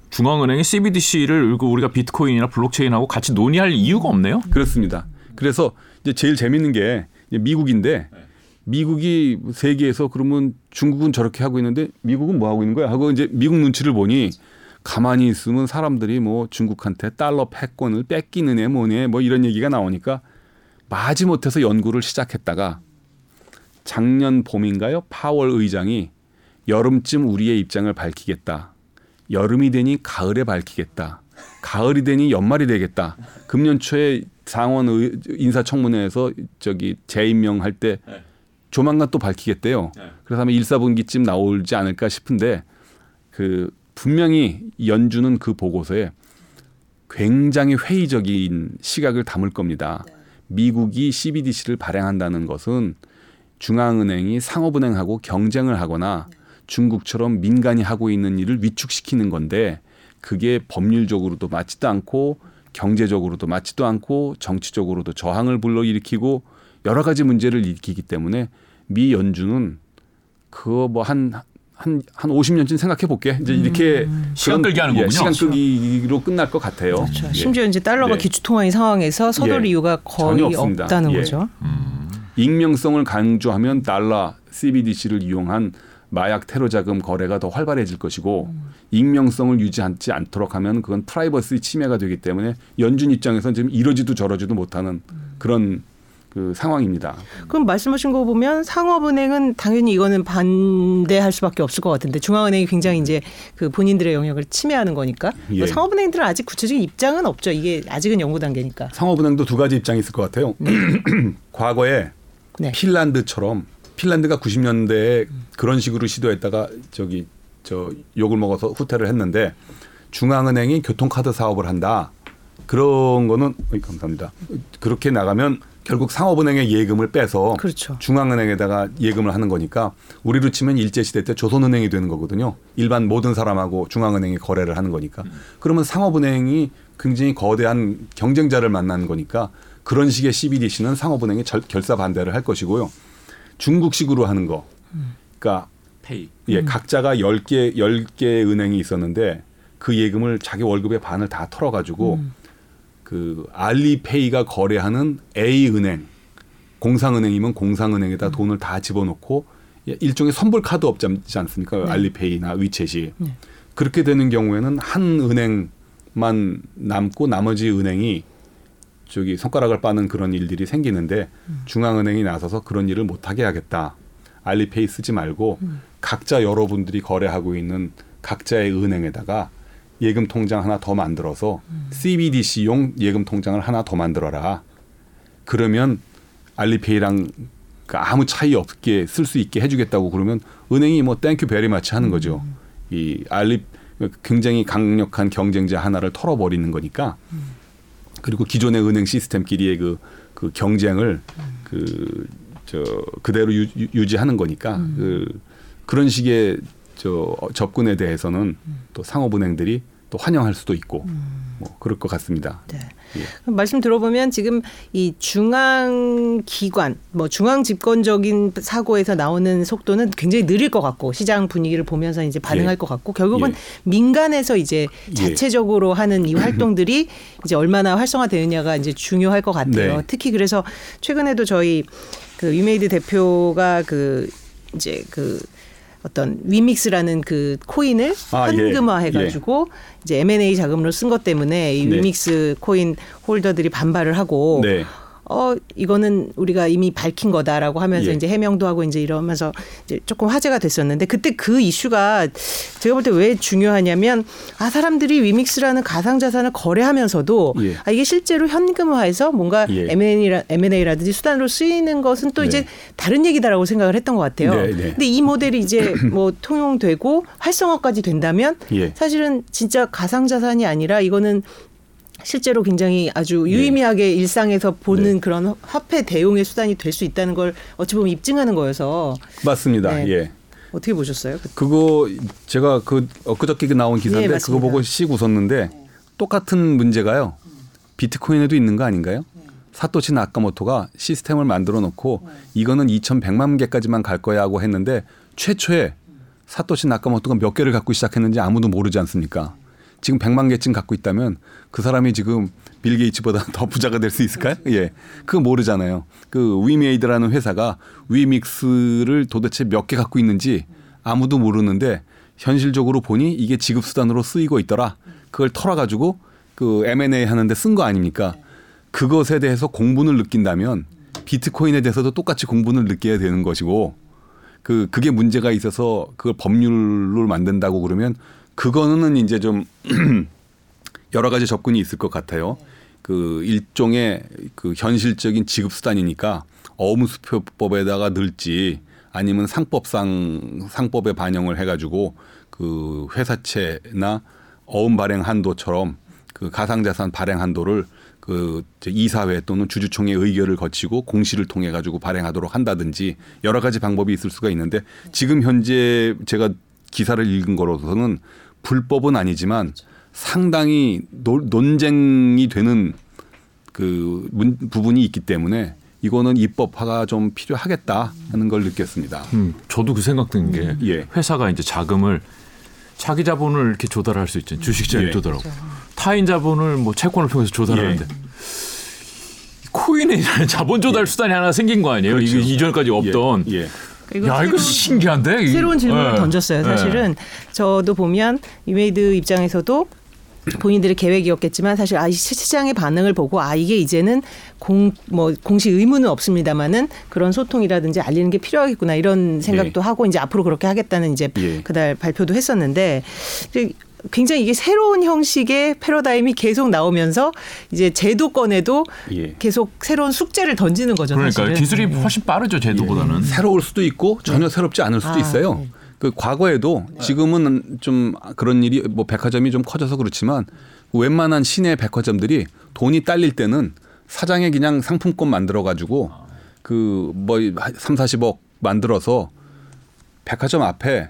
[0.10, 4.42] 중앙은행이 CBDC를 우리가 비트코인이나 블록체인하고 같이 논의할 이유가 없네요.
[4.50, 5.08] 그렇습니다.
[5.36, 5.72] 그래서
[6.02, 8.10] 이제 제일 재밌는 게 미국인데
[8.66, 13.58] 미국이 세계에서 그러면 중국은 저렇게 하고 있는데 미국은 뭐 하고 있는 거야 하고 이제 미국
[13.58, 14.32] 눈치를 보니
[14.84, 20.22] 가만히 있으면 사람들이 뭐 중국한테 달러 패권을 뺏기는 애 뭐네 뭐 이런 얘기가 나오니까
[20.92, 22.82] 마지못해서 연구를 시작했다가
[23.86, 25.04] 작년 봄인가요?
[25.10, 26.12] 파월 의장이
[26.68, 28.74] 여름쯤 우리의 입장을 밝히겠다.
[29.32, 31.22] 여름이 되니 가을에 밝히겠다.
[31.62, 33.16] 가을이 되니 연말이 되겠다.
[33.48, 38.00] 금년 초에 상원 인사청문회에서 저기 재임명할 때
[38.70, 39.94] 조만간 또 밝히겠대요.
[40.26, 42.64] 그래서 아마 1, 4분기쯤 나오지 않을까 싶은데
[43.30, 46.12] 그 분명히 연주는 그 보고서에
[47.10, 50.04] 굉장히 회의적인 시각을 담을 겁니다.
[50.52, 52.96] 미국이 CBDC를 발행한다는 것은
[53.60, 56.28] 중앙은행이 상업은행하고 경쟁을 하거나
[56.68, 59.80] 중국처럼 민간이 하고 있는 일을 위축시키는 건데
[60.20, 62.40] 그게 법률적으로도 맞지도 않고
[62.74, 66.44] 경제적으로도 맞지도 않고 정치적으로도 저항을 불러일으키고
[66.86, 68.50] 여러 가지 문제를 일으키기 때문에
[68.88, 69.80] 미 연준은
[70.50, 71.34] 그거 뭐 한
[71.82, 73.40] 한, 한 50년쯤 생각해 볼게.
[73.42, 74.32] 이제 이렇게 음.
[74.36, 75.10] 시간 끌기 하는 예, 거군요.
[75.10, 76.96] 시간 끌기로 끝날 것 같아요.
[76.96, 77.28] 그렇죠.
[77.28, 77.34] 예.
[77.34, 78.18] 심지어 이제 달러가 네.
[78.20, 79.70] 기축통화인 상황에서 서둘 예.
[79.70, 80.84] 이유가 거의 전혀 없습니다.
[80.84, 81.18] 없다는 예.
[81.18, 81.50] 거죠.
[82.36, 85.74] 익명성을 강조하면 달러 CBDC를 이용한
[86.10, 88.54] 마약 테러 자금 거래가 더 활발해질 것이고
[88.92, 95.02] 익명성을 유지하지 않도록 하면 그건 프라이버시 침해가 되기 때문에 연준 입장에서는 지금 이러지도 저러지도 못하는
[95.38, 95.84] 그런
[96.32, 97.18] 그 상황입니다.
[97.50, 103.22] 그럼 말씀하신 거 보면 상업은행은 당연히 이거는 반대할 수밖에 없을 것 같은데 중앙은행이 굉장히 이제
[103.56, 105.58] 그 본인들의 영역을 침해하는 거니까 예.
[105.58, 107.52] 뭐 상업은행들은 아직 구체적인 입장은 없죠.
[107.52, 108.90] 이게 아직은 연구 단계니까.
[108.94, 110.56] 상업은행도 두 가지 입장이 있을 것 같아요.
[111.52, 112.12] 과거에
[112.60, 112.72] 네.
[112.72, 113.66] 핀란드처럼
[113.98, 115.28] 핀란드가 90년대에
[115.58, 117.28] 그런 식으로 시도했다가 저기
[117.64, 119.54] 저 욕을 먹어서 후퇴를 했는데
[120.12, 122.12] 중앙은행이 교통카드 사업을 한다.
[122.68, 124.32] 그런 거는 어이, 감사합니다.
[124.80, 125.60] 그렇게 나가면
[125.92, 127.98] 결국 상업은행의 예금을 빼서 그렇죠.
[128.00, 129.92] 중앙은행에다가 예금을 하는 거니까
[130.24, 132.56] 우리로 치면 일제 시대 때 조선은행이 되는 거거든요.
[132.78, 135.24] 일반 모든 사람하고 중앙은행이 거래를 하는 거니까.
[135.60, 139.50] 그러면 상업은행이 굉장히 거대한 경쟁자를 만나는 거니까
[139.84, 142.90] 그런 식의 CBDC는 상업은행이 절- 결사 반대를 할 것이고요.
[143.58, 144.66] 중국식으로 하는 거.
[145.40, 145.68] 그러니까
[146.04, 146.30] 페이.
[146.48, 149.44] 예, 각자가 10개 10개 은행이 있었는데
[149.78, 152.22] 그 예금을 자기 월급의 반을 다 털어 가지고
[153.12, 156.06] 그 알리페이가 거래하는 A 은행
[156.80, 159.46] 공상은행이면 공상은행에다 돈을 다 집어넣고
[159.90, 161.92] 예, 일종의 선불 카드 없지 않습니까?
[161.92, 163.36] 알리페이나 위챗이 네.
[163.76, 168.24] 그렇게 되는 경우에는 한 은행만 남고 나머지 은행이
[169.10, 171.28] 저기 손가락을 빠는 그런 일들이 생기는데
[171.66, 173.98] 중앙은행이 나서서 그런 일을 못하게 하겠다.
[174.44, 175.60] 알리페이 쓰지 말고
[176.00, 177.92] 각자 여러분들이 거래하고 있는
[178.22, 179.50] 각자의 은행에다가
[180.02, 184.64] 예금 통장 하나 더 만들어서 CBDC용 예금 통장을 하나 더 만들어라.
[185.46, 186.00] 그러면
[186.56, 187.30] 알리페이랑
[187.86, 190.40] 그 아무 차이 없게 쓸 수 있게 해주겠다고 그러면
[190.72, 192.44] 은행이 뭐 thank you very much 하는 거죠.
[192.90, 193.64] 이 알리
[194.24, 197.18] 굉장히 강력한 경쟁자 하나를 털어버리는 거니까
[198.22, 199.98] 그리고 기존의 은행 시스템끼리의 그,
[200.34, 201.22] 그 경쟁을
[201.64, 202.26] 그
[202.68, 202.84] 저
[203.22, 205.26] 그대로 유, 유- 유지하는 거니까 그
[205.86, 206.58] 그런 식의
[206.96, 208.56] 저 접근에 대해서는
[208.94, 209.82] 또 상업은행들이
[210.12, 211.06] 또 환영할 수도 있고
[211.58, 212.62] 뭐 그럴 것 같습니다.
[212.68, 212.80] 네.
[213.18, 213.22] 예.
[213.46, 214.62] 말씀 들어보면 지금
[214.94, 221.84] 이 중앙 기관, 뭐 중앙 집권적인 사고에서 나오는 속도는 굉장히 느릴 것 같고 시장 분위기를
[221.86, 222.76] 보면서 이제 반응할 예.
[222.76, 223.56] 것 같고 결국은 예.
[223.84, 225.14] 민간에서 이제 예.
[225.14, 227.08] 자체적으로 하는 이 활동들이
[227.46, 229.98] 이제 얼마나 활성화되느냐가 이제 중요할 것 같아요.
[229.98, 230.04] 네.
[230.08, 230.64] 특히 그래서
[231.00, 231.84] 최근에도 저희
[232.38, 234.30] 그 위메이드 대표가 그
[234.76, 235.40] 이제 그
[236.04, 238.58] 어떤 위믹스라는 그 코인을 아, 예.
[238.58, 239.68] 현금화해가지고
[240.04, 241.98] 이제 M&A 자금으로 쓴 것 때문에 이 네.
[241.98, 242.96] 위믹스 코인
[243.28, 244.84] holder들이 반발을 하고 네.
[245.30, 248.14] 어 이거는 우리가 이미 밝힌 거다라고 하면서 예.
[248.14, 249.52] 이제 해명도 하고 이제 이러면서
[249.86, 252.28] 이제 조금 화제가 됐었는데 그때 그 이슈가
[252.80, 254.26] 제가 볼 때 왜 중요하냐면
[254.58, 257.76] 아 사람들이 위믹스라는 가상 자산을 거래하면서도 예.
[257.86, 259.88] 아 이게 실제로 현금화해서 뭔가 예.
[259.92, 262.48] M&A라, M&A라든지 수단으로 쓰이는 것은 또 네.
[262.48, 262.66] 이제
[262.96, 264.56] 다른 얘기다라고 생각을 했던 것 같아요.
[264.56, 264.90] 네, 네.
[264.92, 268.92] 근데 이 모델이 이제 뭐 통용되고 활성화까지 된다면 예.
[268.96, 271.44] 사실은 진짜 가상 자산이 아니라 이거는
[272.24, 275.20] 실제로 굉장히 아주 유의미하게 일상에서 보는 네.
[275.20, 279.16] 그런 화폐 대용의 수단이 될 수 있다는 걸 어찌 보면 입증하는 거여서
[279.46, 279.96] 맞습니다.
[279.96, 280.10] 네.
[280.10, 280.32] 예.
[280.74, 281.38] 어떻게 보셨어요?
[281.56, 282.10] 그거
[282.48, 284.60] 제가 그 엊그저께 나온 기사인데 예, 그거.
[284.60, 285.70] 보고 씩 웃었는데
[286.18, 287.34] 똑같은 문제가요.
[287.98, 289.24] 비트코인에도 있는 거 아닌가요?
[289.74, 295.04] 사토시 나카모토가 시스템을 만들어 놓고 이거는 2,100만 개까지만 갈 거야 하고 했는데
[295.38, 295.94] 최초에
[296.48, 299.56] 사토시 나카모토가 몇 개를 갖고 시작했는지 아무도 모르지 않습니까?
[300.02, 301.38] 지금 100만 개쯤 갖고 있다면
[301.70, 302.50] 그 사람이 지금
[302.82, 304.56] 빌 게이츠보다 더 부자가 될 수 있을까요?
[304.68, 304.90] 예.
[305.26, 306.06] 그거 모르잖아요.
[306.30, 307.78] 그 위메이드라는 회사가
[308.10, 310.66] 위믹스를 도대체 몇 개 갖고 있는지
[311.04, 312.02] 아무도 모르는데
[312.38, 314.96] 현실적으로 보니 이게 지급 수단으로 쓰이고 있더라.
[315.30, 316.20] 그걸 털어 가지고
[316.56, 318.34] 그 M&A 하는데 쓴 거 아닙니까?
[318.92, 320.86] 그것에 대해서 공분을 느낀다면
[321.26, 323.96] 비트코인에 대해서도 똑같이 공분을 느껴야 되는 것이고
[324.64, 328.16] 그 그게 문제가 있어서 그걸 법률로 만든다고 그러면
[328.56, 329.66] 그거는 이제 좀
[331.14, 332.58] 여러 가지 접근이 있을 것 같아요.
[333.02, 334.24] 그 일종의
[334.56, 336.44] 그 현실적인 지급 수단이니까
[336.78, 338.80] 어음수표법에다가 넣을지
[339.12, 342.16] 아니면 상법상 상법에 반영을 해가지고
[342.50, 344.22] 그 회사채나
[344.66, 345.98] 어음 발행 한도처럼
[346.34, 347.86] 그 가상자산 발행 한도를
[348.22, 354.30] 그그 이사회 또는 주주총회 의결을 거치고 공시를 통해 가지고 발행하도록 한다든지 여러 가지 방법이 있을
[354.30, 354.82] 수가 있는데
[355.12, 356.50] 지금 현재 제가
[356.92, 358.20] 기사를 읽은 거로서는
[358.64, 359.74] 불법은 아니지만
[360.14, 362.94] 상당히 논쟁이 되는
[363.72, 364.28] 그
[364.70, 369.24] 부분이 있기 때문에 이거는 입법화가 좀 필요하겠다 하는 걸 느꼈습니다.
[369.34, 371.08] 음, 저도 그 생각 든게 예.
[371.16, 372.22] 회사가 이제 자금을
[372.98, 374.60] 자기 자본을 이렇게 조달할 수 있죠.
[374.60, 375.12] 주식시장에 예.
[375.12, 375.44] 조달하고
[375.96, 378.22] 타인 자본을 뭐 채권을 통해서 조달하는데 예.
[379.72, 382.16] 코인이라는 자본 조달 수단이 하나 생긴 거 아니에요?
[382.16, 382.38] 그렇죠.
[382.38, 383.46] 이전까지 없던.
[384.16, 384.20] 예.
[384.22, 384.28] 예.
[384.28, 386.18] 야 이거 신기한데 새로운 질문을 네.
[386.18, 386.64] 던졌어요.
[386.64, 387.24] 사실은 네.
[387.52, 389.88] 저도 보면 위메이드 입장에서도
[390.60, 394.24] 본인들의 계획이었겠지만 사실 아 시장의 반응을 보고 아 이게 이제는
[394.58, 399.84] 공 뭐 공시 의무는 없습니다만은 그런 소통이라든지 알리는 게 필요하겠구나 이런 생각도 예.
[399.84, 401.62] 하고 이제 앞으로 그렇게 하겠다는 이제 예.
[401.62, 403.04] 그날 발표도 했었는데
[404.10, 407.32] 굉장히 이게 새로운 형식의 패러다임이 계속 나오면서
[407.72, 408.84] 이제 제도권에도
[409.14, 409.36] 예.
[409.38, 411.16] 계속 새로운 숙제를 던지는 거죠.
[411.16, 411.60] 그러니까 사실은.
[411.60, 412.02] 기술이 네.
[412.02, 413.20] 훨씬 빠르죠 제도보다는.
[413.20, 413.26] 예.
[413.26, 414.54] 새로울 수도 있고 전혀 네.
[414.54, 415.56] 새롭지 않을 수도 아, 있어요.
[415.56, 415.70] 네.
[416.00, 420.46] 그 과거에도 지금은 좀 그런 일이 뭐 백화점이 좀 커져서 그렇지만
[420.94, 423.74] 웬만한 시내 백화점들이 돈이 딸릴 때는
[424.08, 426.12] 사장에 그냥 상품권 만들어 가지고
[426.64, 427.40] 그뭐
[427.78, 429.30] 3, 40억 만들어서
[430.26, 431.10] 백화점 앞에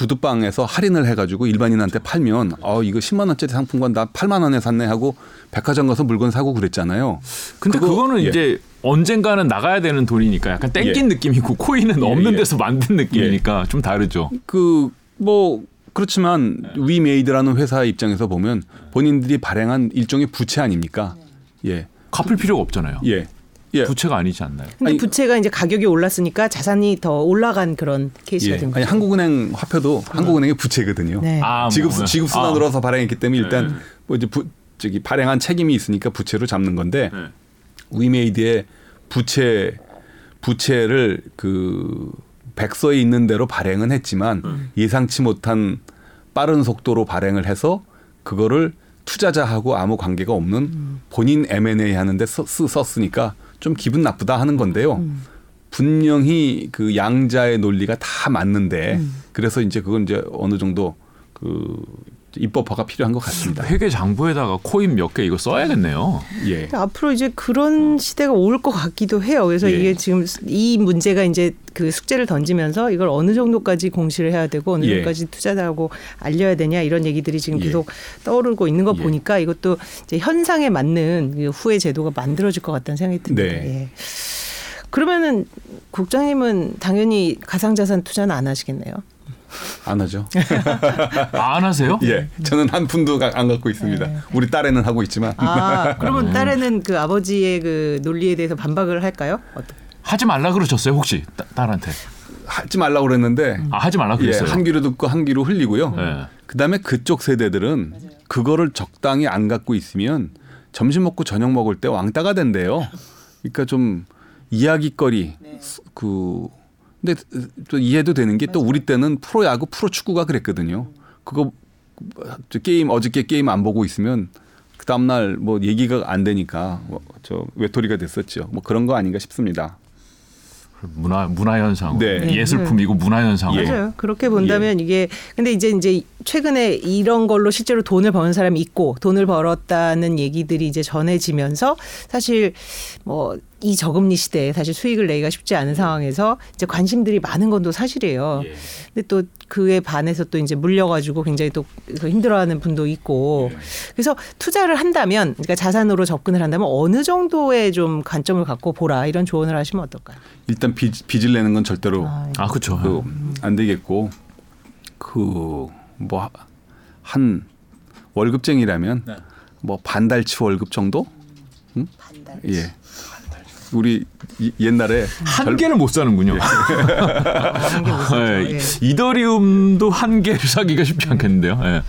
[0.00, 5.16] 구두방에서 할인을 해가지고 일반인한테 팔면 어 이거 10만 원짜리 상품권 나 8만 원에 샀네 하고
[5.50, 7.20] 백화점 가서 물건 사고 그랬잖아요.
[7.58, 8.28] 근데 그거, 그거는 예.
[8.28, 11.14] 이제 언젠가는 나가야 되는 돈이니까 약간 땡긴 예.
[11.14, 12.36] 느낌이고 코인은 예, 없는 예.
[12.38, 13.68] 데서 만든 느낌이니까 예.
[13.68, 14.30] 좀 다르죠.
[14.46, 14.90] 그
[15.20, 21.14] 뭐 그렇지만 위메이드라는 회사 입장에서 보면 본인들이 발행한 일종의 부채 아닙니까?
[21.66, 21.86] 예.
[22.10, 23.00] 갚을 필요가 없잖아요.
[23.06, 23.26] 예.
[23.74, 23.84] 예.
[23.84, 24.68] 부채가 아니지 않나요?
[24.78, 28.58] 근데 아니, 부채가 이제 가격이 올랐으니까 자산이 더 올라간 그런 케이스가 예.
[28.58, 28.78] 된 거죠.
[28.78, 31.20] 아니 한국은행 화폐도 한국은행의 부채거든요.
[31.20, 31.40] 네.
[31.42, 32.80] 아, 지급 뭐, 지급 수단으로서 아.
[32.80, 33.74] 발행했기 때문에 일단 네.
[34.06, 34.46] 뭐 이제 부,
[34.78, 37.28] 저기 발행한 책임이 있으니까 부채로 잡는 건데 네.
[37.92, 38.64] 위메이드의
[39.08, 39.76] 부채
[40.40, 42.10] 부채를 그
[42.56, 44.72] 백서에 있는 대로 발행은 했지만 음.
[44.76, 45.80] 예상치 못한
[46.34, 47.84] 빠른 속도로 발행을 해서
[48.22, 48.72] 그거를
[49.04, 51.00] 투자자하고 아무 관계가 없는 음.
[51.10, 54.96] 본인 M&A 하는데 썼, 썼으니까 좀 기분 나쁘다 하는 건데요.
[54.96, 55.22] 음.
[55.70, 59.14] 분명히 그 양자의 논리가 다 맞는데 음.
[59.32, 60.96] 그래서 이제 그건 이제 어느 정도
[61.32, 61.80] 그
[62.36, 63.64] 입법화가 필요한 것 같습니다.
[63.64, 66.22] 회계 장부에다가 코인 몇 개 이거 써야겠네요.
[66.46, 66.68] 예.
[66.72, 69.46] 앞으로 이제 그런 시대가 올 것 같기도 해요.
[69.46, 69.76] 그래서 예.
[69.76, 74.84] 이게 지금 이 문제가 이제 그 숙제를 던지면서 이걸 어느 정도까지 공시를 해야 되고 어느
[74.84, 74.90] 예.
[74.96, 77.64] 정도까지 투자하고 알려야 되냐 이런 얘기들이 지금 예.
[77.64, 77.86] 계속
[78.24, 79.02] 떠오르고 있는 거 예.
[79.02, 83.42] 보니까 이것도 이제 현상에 맞는 그 후회 제도가 만들어질 것 같다는 생각이 듭니다.
[83.50, 83.82] 네.
[83.82, 83.88] 예.
[84.90, 85.46] 그러면은
[85.92, 88.94] 국장님은 당연히 가상자산 투자는 안 하시겠네요.
[89.84, 90.28] 안 하죠.
[91.32, 91.98] 아, 안 하세요?
[92.04, 92.28] 예.
[92.42, 94.06] 저는 한 푼도 안 갖고 있습니다.
[94.06, 94.16] 네.
[94.32, 95.34] 우리 딸에는 하고 있지만.
[95.36, 99.40] 아, 그러면 딸에는 그 아버지의 그 논리에 대해서 반박을 할까요?
[99.54, 99.76] 어떤?
[100.02, 101.24] 하지 말라 그러셨어요, 혹시
[101.54, 101.90] 딸한테?
[102.46, 103.58] 하지 말라 그랬는데.
[103.70, 104.48] 아, 하지 말라 그랬어요.
[104.48, 105.90] 예, 한 귀로 듣고 한 귀로 흘리고요.
[105.90, 106.26] 네.
[106.46, 108.08] 그다음에 그쪽 세대들은 맞아요.
[108.28, 110.30] 그거를 적당히 안 갖고 있으면
[110.72, 112.86] 점심 먹고 저녁 먹을 때 왕따가 된대요.
[113.42, 114.04] 그러니까 좀
[114.50, 115.60] 이야기거리 네.
[115.94, 116.48] 그
[117.00, 117.20] 근데
[117.68, 120.88] 또 이해도 되는 게 또 우리 때는 프로야구, 프로축구가 그랬거든요.
[121.24, 121.52] 그거
[122.62, 124.28] 게임 어저께 게임 안 보고 있으면
[124.76, 128.48] 그 다음 날 뭐 얘기가 안 되니까 뭐 저 외톨이가 됐었죠.
[128.50, 129.76] 뭐 그런 거 아닌가 싶습니다.
[130.94, 132.34] 문화 문화 현상, 네.
[132.34, 133.54] 예술품이고 문화 현상.
[133.56, 133.64] 예.
[133.64, 133.92] 맞아요.
[133.98, 134.84] 그렇게 본다면 예.
[134.84, 140.66] 이게 근데 이제 이제 최근에 이런 걸로 실제로 돈을 버는 사람이 있고 돈을 벌었다는 얘기들이
[140.66, 141.76] 이제 전해지면서
[142.08, 142.54] 사실
[143.04, 148.42] 뭐 이 저금리 시대에 사실 수익을 내기가 쉽지 않은 상황에서 이제 관심들이 많은 건도 사실이에요.
[148.44, 148.54] 예.
[148.94, 153.58] 근데 또 그에 반해서 또 이제 물려가지고 굉장히 또 힘들어하는 분도 있고 예.
[153.94, 159.56] 그래서 투자를 한다면 그러니까 자산으로 접근을 한다면 어느 정도의 좀 관점을 갖고 보라 이런 조언을
[159.56, 160.16] 하시면 어떨까요?
[160.46, 162.78] 일단 빚, 빚을 내는 건 절대로 아, 아 그렇죠.
[162.78, 163.02] 그
[163.42, 164.10] 안 되겠고
[164.98, 166.30] 그 뭐
[167.02, 167.44] 한
[168.14, 169.16] 월급쟁이라면 네.
[169.62, 171.06] 뭐 반달치 월급 정도?
[171.76, 171.86] 응?
[171.98, 172.48] 반달치.
[172.54, 172.72] 예.
[173.72, 174.04] 우리
[174.58, 176.34] 옛날에 한 개를 못 사는군요.
[178.12, 178.54] 네.
[178.54, 178.58] 예.
[178.80, 181.56] 이더리움도 한 개를 사기가 쉽지 않겠는데요.
[181.62, 181.82] 네.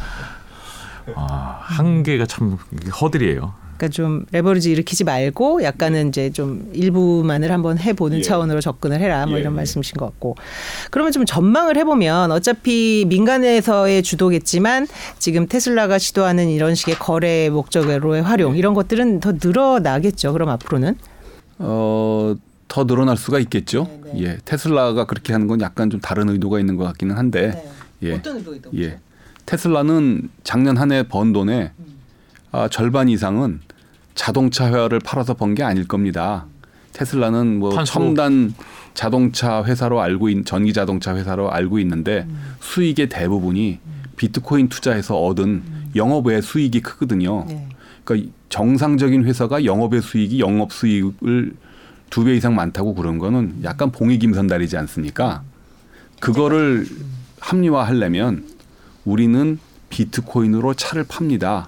[1.15, 2.57] 아, 한 개가 참
[3.01, 3.61] 허들이에요.
[3.81, 8.21] 그러니까 좀 레버리지 일으키지 말고 약간은 이제 좀 일부만을 한번 해보는 예.
[8.21, 9.41] 차원으로 접근을 해라 뭐 예.
[9.41, 10.35] 이런 말씀이신 것 같고
[10.91, 18.55] 그러면 좀 전망을 해보면 어차피 민간에서의 주도겠지만 지금 테슬라가 시도하는 이런 식의 거래 목적으로의 활용
[18.55, 20.33] 이런 것들은 더 늘어나겠죠.
[20.33, 20.95] 그럼 앞으로는
[21.63, 22.35] 어,
[22.67, 23.87] 더 늘어날 수가 있겠죠.
[24.03, 24.13] 네네.
[24.13, 24.23] 네.
[24.23, 27.51] 예, 테슬라가 그렇게 하는 건 약간 좀 다른 의도가 있는 것 같기는 한데.
[27.51, 28.09] 네.
[28.09, 28.13] 예.
[28.15, 28.77] 어떤 있다고?
[28.79, 28.99] 예.
[29.45, 31.85] 테슬라는 작년 한 해 번 돈의 음.
[32.51, 33.59] 아, 절반 이상은
[34.15, 36.45] 자동차 회화를 팔아서 번 게 아닐 겁니다.
[36.93, 37.93] 테슬라는 뭐 탄소.
[37.93, 38.53] 첨단
[38.93, 42.55] 자동차 회사로 알고 있 전기 자동차 회사로 알고 있는데 음.
[42.59, 43.79] 수익의 대부분이
[44.17, 45.91] 비트코인 투자해서 얻은 음.
[45.95, 47.45] 영업 외 수익이 크거든요.
[47.47, 47.67] 네.
[48.03, 51.55] 그러니까 정상적인 회사가 영업의 수익이 영업 수익을
[52.11, 55.41] 두 배 이상 많다고 그런 거는 약간 봉이김선달이지 않습니까?
[56.19, 56.85] 그거를
[57.39, 58.43] 합리화하려면
[59.05, 59.57] 우리는
[59.89, 61.67] 비트코인으로 차를 팝니다.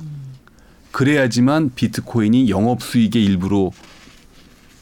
[0.92, 3.72] 그래야지만 비트코인이 영업 수익의 일부로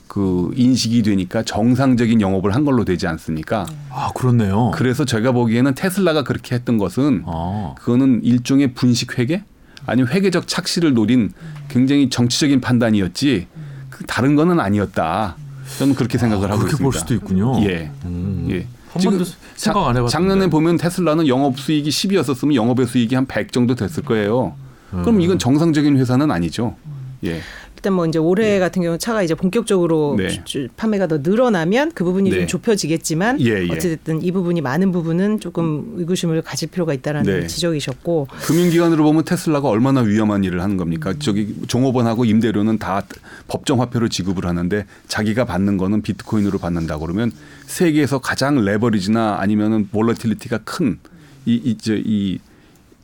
[0.08, 3.66] 그 인식이 되니까 정상적인 영업을 한 걸로 되지 않습니까?
[3.91, 4.72] 아 그렇네요.
[4.74, 7.76] 그래서 제가 보기에는 테슬라가 그렇게 했던 것은 아.
[7.78, 9.43] 그거는 일종의 분식 회계
[9.86, 11.32] 아니면 회계적 착시를 노린
[11.69, 13.47] 굉장히 정치적인 판단이었지
[13.89, 15.36] 그 다른 거는 아니었다.
[15.79, 16.84] 저는 그렇게 생각을 아, 하고 그렇게 있습니다.
[16.84, 17.63] 볼 수도 있군요.
[17.63, 17.91] 예.
[18.05, 18.47] 음.
[18.51, 18.67] 예.
[18.93, 19.25] 한 번도
[19.55, 20.11] 생각 안 해봤는데.
[20.11, 24.55] 작년에 보면 테슬라는 영업 수익이 10이었었으면 영업의 수익이 한 100 정도 됐을 거예요.
[24.89, 25.21] 그럼 음.
[25.21, 26.75] 이건 정상적인 회사는 아니죠.
[27.23, 27.41] 예.
[27.82, 28.59] 일단 뭐 이제 올해 네.
[28.59, 30.43] 같은 경우 차가 이제 본격적으로 네.
[30.77, 32.38] 판매가 더 늘어나면 그 부분이 네.
[32.38, 33.71] 좀 좁혀지겠지만 예, 예.
[33.71, 37.47] 어찌됐든 이 부분이 많은 부분은 조금 의구심을 가질 필요가 있다라는 네.
[37.47, 41.11] 지적이셨고 금융기관으로 보면 테슬라가 얼마나 위험한 일을 하는 겁니까?
[41.11, 41.19] 음.
[41.19, 43.03] 저기 종업원하고 임대료는 다
[43.47, 47.32] 법정 화폐로 지급을 하는데 자기가 받는 거는 비트코인으로 받는다 그러면
[47.65, 50.99] 세계에서 가장 레버리지나 아니면은 volatility가 큰
[51.45, 52.39] 이 이제 이,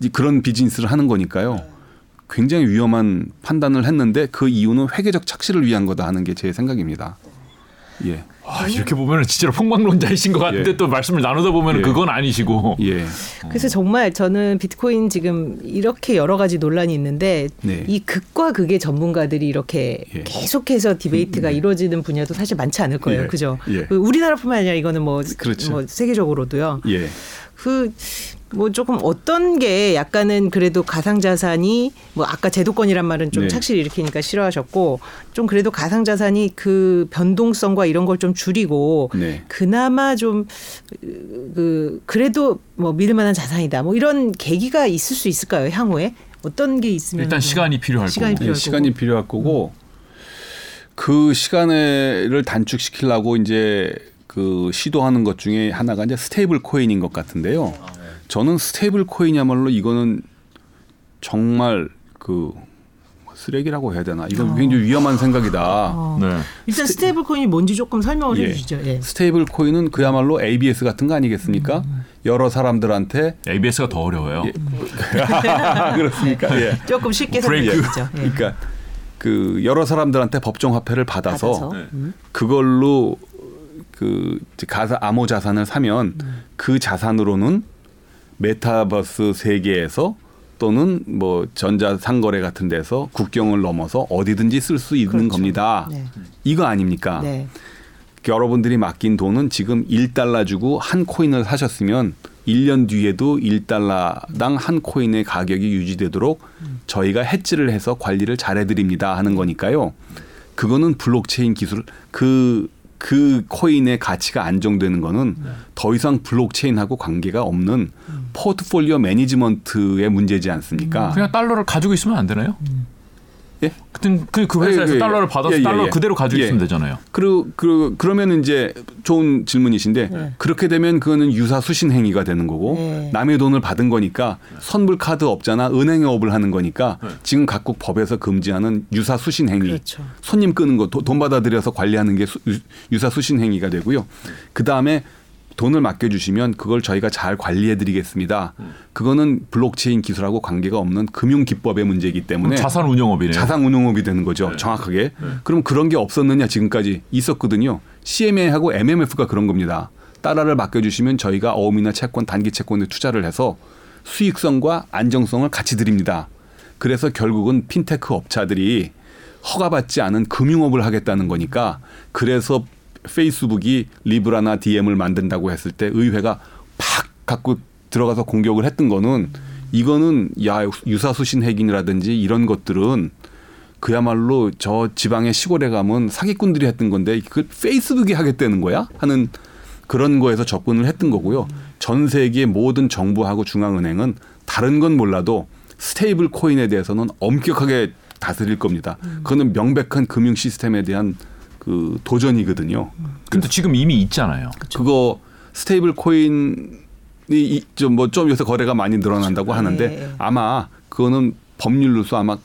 [0.02, 1.62] 이 그런 비즈니스를 하는 거니까요.
[2.30, 7.18] 굉장히 위험한 판단을 했는데 그 이유는 회계적 착시를 위한 거다 하는 게 제 생각입니다.
[8.06, 8.24] 예.
[8.46, 10.78] 아, 이렇게 보면 진짜로 폭망론자이신 것 같은데 예.
[10.78, 11.82] 또 말씀을 나누다 보면 예.
[11.82, 12.78] 그건 아니시고.
[12.82, 13.04] 예.
[13.50, 17.84] 그래서 정말 저는 비트코인 지금 이렇게 여러 가지 논란이 있는데 네.
[17.88, 20.24] 이 극과 극의 전문가들이 이렇게 예.
[20.24, 21.56] 계속해서 debate가 네.
[21.56, 23.24] 이루어지는 분야도 사실 많지 않을 거예요.
[23.24, 23.28] 예.
[23.28, 23.58] 그죠?
[23.70, 23.86] 예.
[23.86, 25.72] 그 우리나라뿐만 아니라 이거는 뭐, 그렇죠.
[25.72, 26.82] 뭐 세계적으로도요.
[27.66, 27.92] 예.
[28.50, 33.50] 그뭐 조금 어떤 게 약간은 그래도 가상자산이 뭐 아까 제도권이란 말은 좀 네.
[33.50, 35.00] 착시를 일으키니까 싫어하셨고
[35.34, 39.44] 좀 그래도 가상자산이 그 변동성과 이런 걸 좀 줄이고 네.
[39.48, 40.46] 그나마 좀
[41.02, 46.90] 그 그래도 뭐 믿을 만한 자산이다 뭐 이런 계기가 있을 수 있을까요 향후에 어떤 게
[46.90, 49.88] 있으면 일단 시간이 필요할 시간이 거고 필요할 네, 시간이 필요할 거고 음.
[50.96, 53.94] 그 시간을 단축시키려고 이제
[54.38, 57.74] 그 시도하는 것 중에 하나가 이제 스테이블 코인인 것 같은데요.
[58.28, 60.22] 저는 스테이블 코인이야말로 이거는
[61.22, 62.52] 정말 그
[63.34, 64.28] 쓰레기라고 해야 되나?
[64.30, 64.56] 이건 어.
[64.56, 65.94] 굉장히 위험한 생각이다.
[65.96, 66.20] 어.
[66.22, 66.38] 네.
[66.68, 68.50] 일단 스테, 이블 코인이 뭔지 조금 설명을 예.
[68.50, 68.80] 해주시죠.
[68.86, 69.02] 예.
[69.02, 71.80] 스테이블 코인은 그야말로 ABS 같은 거 아니겠습니까?
[71.80, 72.06] 음.
[72.26, 74.44] 여러 사람들한테 ABS가 더 어려워요.
[74.46, 74.52] 예.
[75.98, 76.62] 그렇습니까?
[76.62, 76.78] 예.
[76.86, 78.08] 조금 쉽게 설명해 주죠.
[78.18, 78.30] 예.
[78.30, 78.54] 그러니까
[79.18, 81.72] 그 여러 사람들한테 법정 화폐를 받아서, 받아서?
[81.74, 82.12] 네.
[82.32, 83.18] 그걸로
[83.98, 86.44] 그 가사 암호 자산을 사면 음.
[86.56, 87.64] 그 자산으로는
[88.38, 90.16] 메타버스 세계에서
[90.60, 95.30] 또는 뭐 전자 상거래 같은 데서 국경을 넘어서 어디든지 쓸 수 있는 그렇죠.
[95.30, 95.88] 겁니다.
[95.90, 96.06] 네.
[96.44, 97.22] 이거 아닙니까?
[97.24, 97.48] 네.
[98.28, 102.14] 여러분들이 맡긴 돈은 지금 1달러 주고 한 코인을 사셨으면
[102.48, 106.82] 1년 뒤에도 1달러당 한 코인의 가격이 유지되도록 음.
[106.86, 109.94] 저희가 해지를 해서 관리를 잘 해 드립니다 하는 거니까요.
[110.56, 112.68] 그거는 블록체인 기술 그
[112.98, 115.50] 그 코인의 가치가 안정되는 거는 네.
[115.76, 118.30] 더 이상 블록체인하고 관계가 없는 음.
[118.34, 121.10] portfolio management의 문제지 않습니까?
[121.10, 121.14] 음.
[121.14, 122.56] 그냥 달러를 가지고 있으면 안 되나요?
[122.70, 122.88] 음.
[123.64, 123.72] 예?
[123.92, 125.90] 하여튼 그, 그 회사에서 예, 예, 달러를 받아서 예, 예, 달러 예.
[125.90, 126.98] 그대로 가지고 있으면 되잖아요.
[127.12, 130.34] 그리고 그 그러면 이제 좋은 질문이신데 네.
[130.38, 133.10] 그렇게 되면 그거는 유사 수신 행위가 되는 거고 네.
[133.14, 137.10] 남의 돈을 받은 거니까 선불 카드 업자나 은행 업을 하는 거니까 네.
[137.24, 139.70] 지금 각국 법에서 금지하는 유사 수신 행위.
[139.70, 140.04] 그렇죠.
[140.22, 142.40] 손님 끄는 거 돈 받아들여서 관리하는 게 수,
[142.92, 144.06] 유사 수신 행위가 되고요.
[144.54, 145.04] 그 다음에
[145.58, 148.54] 돈을 맡겨주시면 그걸 저희가 잘 관리해드리겠습니다.
[148.94, 153.34] 그거는 블록체인 기술하고 관계가 없는 금융 기법의 문제이기 때문에 자산 운용업이네요.
[153.34, 154.52] 자산 운용업이 되는 거죠.
[154.52, 154.58] 네.
[154.58, 154.98] 정확하게.
[154.98, 155.28] 네.
[155.44, 157.82] 그럼 그런 게 없었느냐 지금까지 있었거든요.
[158.04, 159.90] CMA하고 MMF가 그런 겁니다.
[160.22, 163.58] 달러를 맡겨주시면 저희가 어음이나 채권, 단기 채권에 투자를 해서
[164.04, 166.28] 수익성과 안정성을 같이 드립니다.
[166.78, 168.92] 그래서 결국은 핀테크 업자들이
[169.44, 171.80] 허가받지 않은 금융업을 하겠다는 거니까
[172.12, 172.64] 그래서
[173.08, 176.40] 페이스북이 리브라나 DM을 만든다고 했을 때 의회가
[176.78, 179.32] 팍 갖고 들어가서 공격을 했던 거는
[179.72, 183.12] 이거는 야 유사 수신 핵인이라든지 이런 것들은
[183.80, 189.30] 그야말로 저 지방의 시골에 가면 사기꾼들이 했던 건데 그 페이스북이 하겠다는 거야 하는
[189.88, 191.48] 그런 거에서 접근을 했던 거고요.
[191.80, 195.48] 전 세계 모든 정부하고 중앙은행은 다른 건 몰라도
[195.78, 198.98] 스테이블 코인에 대해서는 엄격하게 다스릴 겁니다.
[199.18, 201.16] 그거는 명백한 금융 시스템에 대한
[201.68, 202.92] 그 도전이거든요.
[203.30, 204.52] 근데 지금 이미 있잖아요.
[204.58, 204.80] 그쵸.
[204.80, 205.20] 그거
[205.52, 206.70] 스테이블 코인이
[207.76, 209.58] 좀 뭐좀 뭐 요새 거래가 많이 늘어난다고 그쵸.
[209.58, 210.10] 하는데 네.
[210.18, 212.38] 아마 그거는 법률로서 아마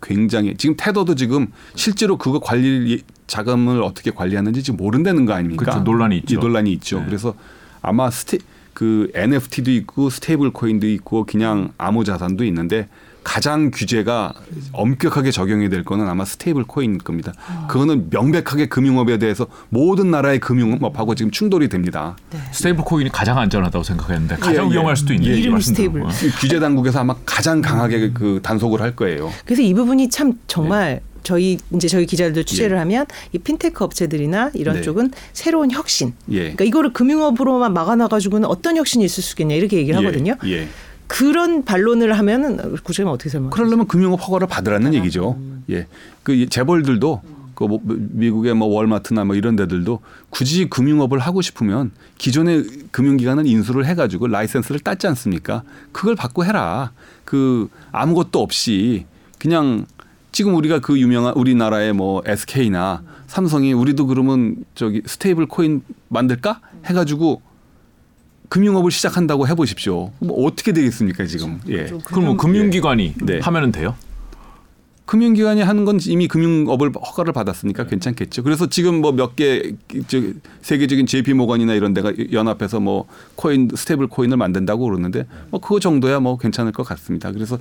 [0.00, 5.62] 굉장히 지금 테더도 지금 실제로 그거 관리 자금을 어떻게 관리하는지 지금 모른다는 거 아닙니까?
[5.62, 5.80] 그렇죠.
[5.80, 6.40] 논란이 있죠.
[6.40, 7.00] 논란이 있죠.
[7.00, 7.04] 네.
[7.04, 7.34] 그래서
[7.82, 8.38] 아마 스테
[8.72, 12.88] 그 NFT도 있고 스테이블 코인도 있고 그냥 암호 자산도 있는데
[13.22, 14.32] 가장 규제가
[14.72, 17.32] 엄격하게 적용이 될 거는 아마 스테이블 코인일 겁니다.
[17.68, 22.16] 그거는 명백하게 금융업에 대해서 모든 나라의 금융업하고 지금 충돌이 됩니다.
[22.30, 22.38] 네.
[22.52, 24.72] 스테이블 코인이 가장 안전하다고 생각했는데 가장 예, 예.
[24.72, 26.04] 위험할 수도 있는 예, 이름 스테이블.
[26.40, 29.30] 규제 당국에서 아마 가장 강하게 그 단속을 할 거예요.
[29.44, 31.00] 그래서 이 부분이 참 정말 네.
[31.22, 32.80] 저희 이제 저희 기자들도 취재를 예.
[32.80, 34.82] 하면 이 핀테크 업체들이나 이런 네.
[34.82, 36.14] 쪽은 새로운 혁신.
[36.30, 36.38] 예.
[36.38, 40.04] 그러니까 이거를 금융업으로만 막아놔 가지고는 어떤 혁신이 있을 수 있겠냐 이렇게 얘기를 예.
[40.06, 40.36] 하거든요.
[41.10, 41.16] 예.
[41.16, 43.50] 그런 반론을 하면은 구체적으로 어떻게 설명?
[43.50, 45.36] 그러려면 금융업 허가를 받으라는 아, 얘기죠.
[45.38, 45.64] 음.
[45.70, 45.86] 예,
[46.22, 47.22] 그 재벌들도
[47.54, 50.00] 그뭐 미국의 뭐 월마트나 뭐 이런 데들도
[50.30, 55.62] 굳이 금융업을 하고 싶으면 기존의 금융기관은 인수를 해가지고 라이센스를 땄지 않습니까?
[55.92, 56.92] 그걸 받고 해라.
[57.24, 59.04] 그 아무것도 없이
[59.38, 59.84] 그냥
[60.32, 67.42] 지금 우리가 그 유명한 우리나라의 뭐 SK나 삼성이 우리도 그러면 저기 스테이블 코인 만들까 해가지고
[68.50, 70.10] 금융업을 시작한다고 해보십시오.
[70.18, 71.60] 뭐 어떻게 되겠습니까 지금?
[71.68, 71.86] 예.
[72.04, 73.24] 그럼 뭐 금융기관이 예.
[73.24, 73.38] 네.
[73.40, 73.94] 하면은 돼요?
[75.10, 78.44] 금융기관이 하는 건 이미 금융업을 허가를 받았으니까 괜찮겠죠.
[78.44, 79.72] 그래서 지금 뭐 몇 개
[80.62, 86.20] 세계적인 JP 모건이나 이런 데가 연합해서 뭐 코인 스테이블 코인을 만든다고 그러는데 뭐 그거 정도야
[86.20, 87.32] 뭐 괜찮을 것 같습니다.
[87.32, 87.58] 그래서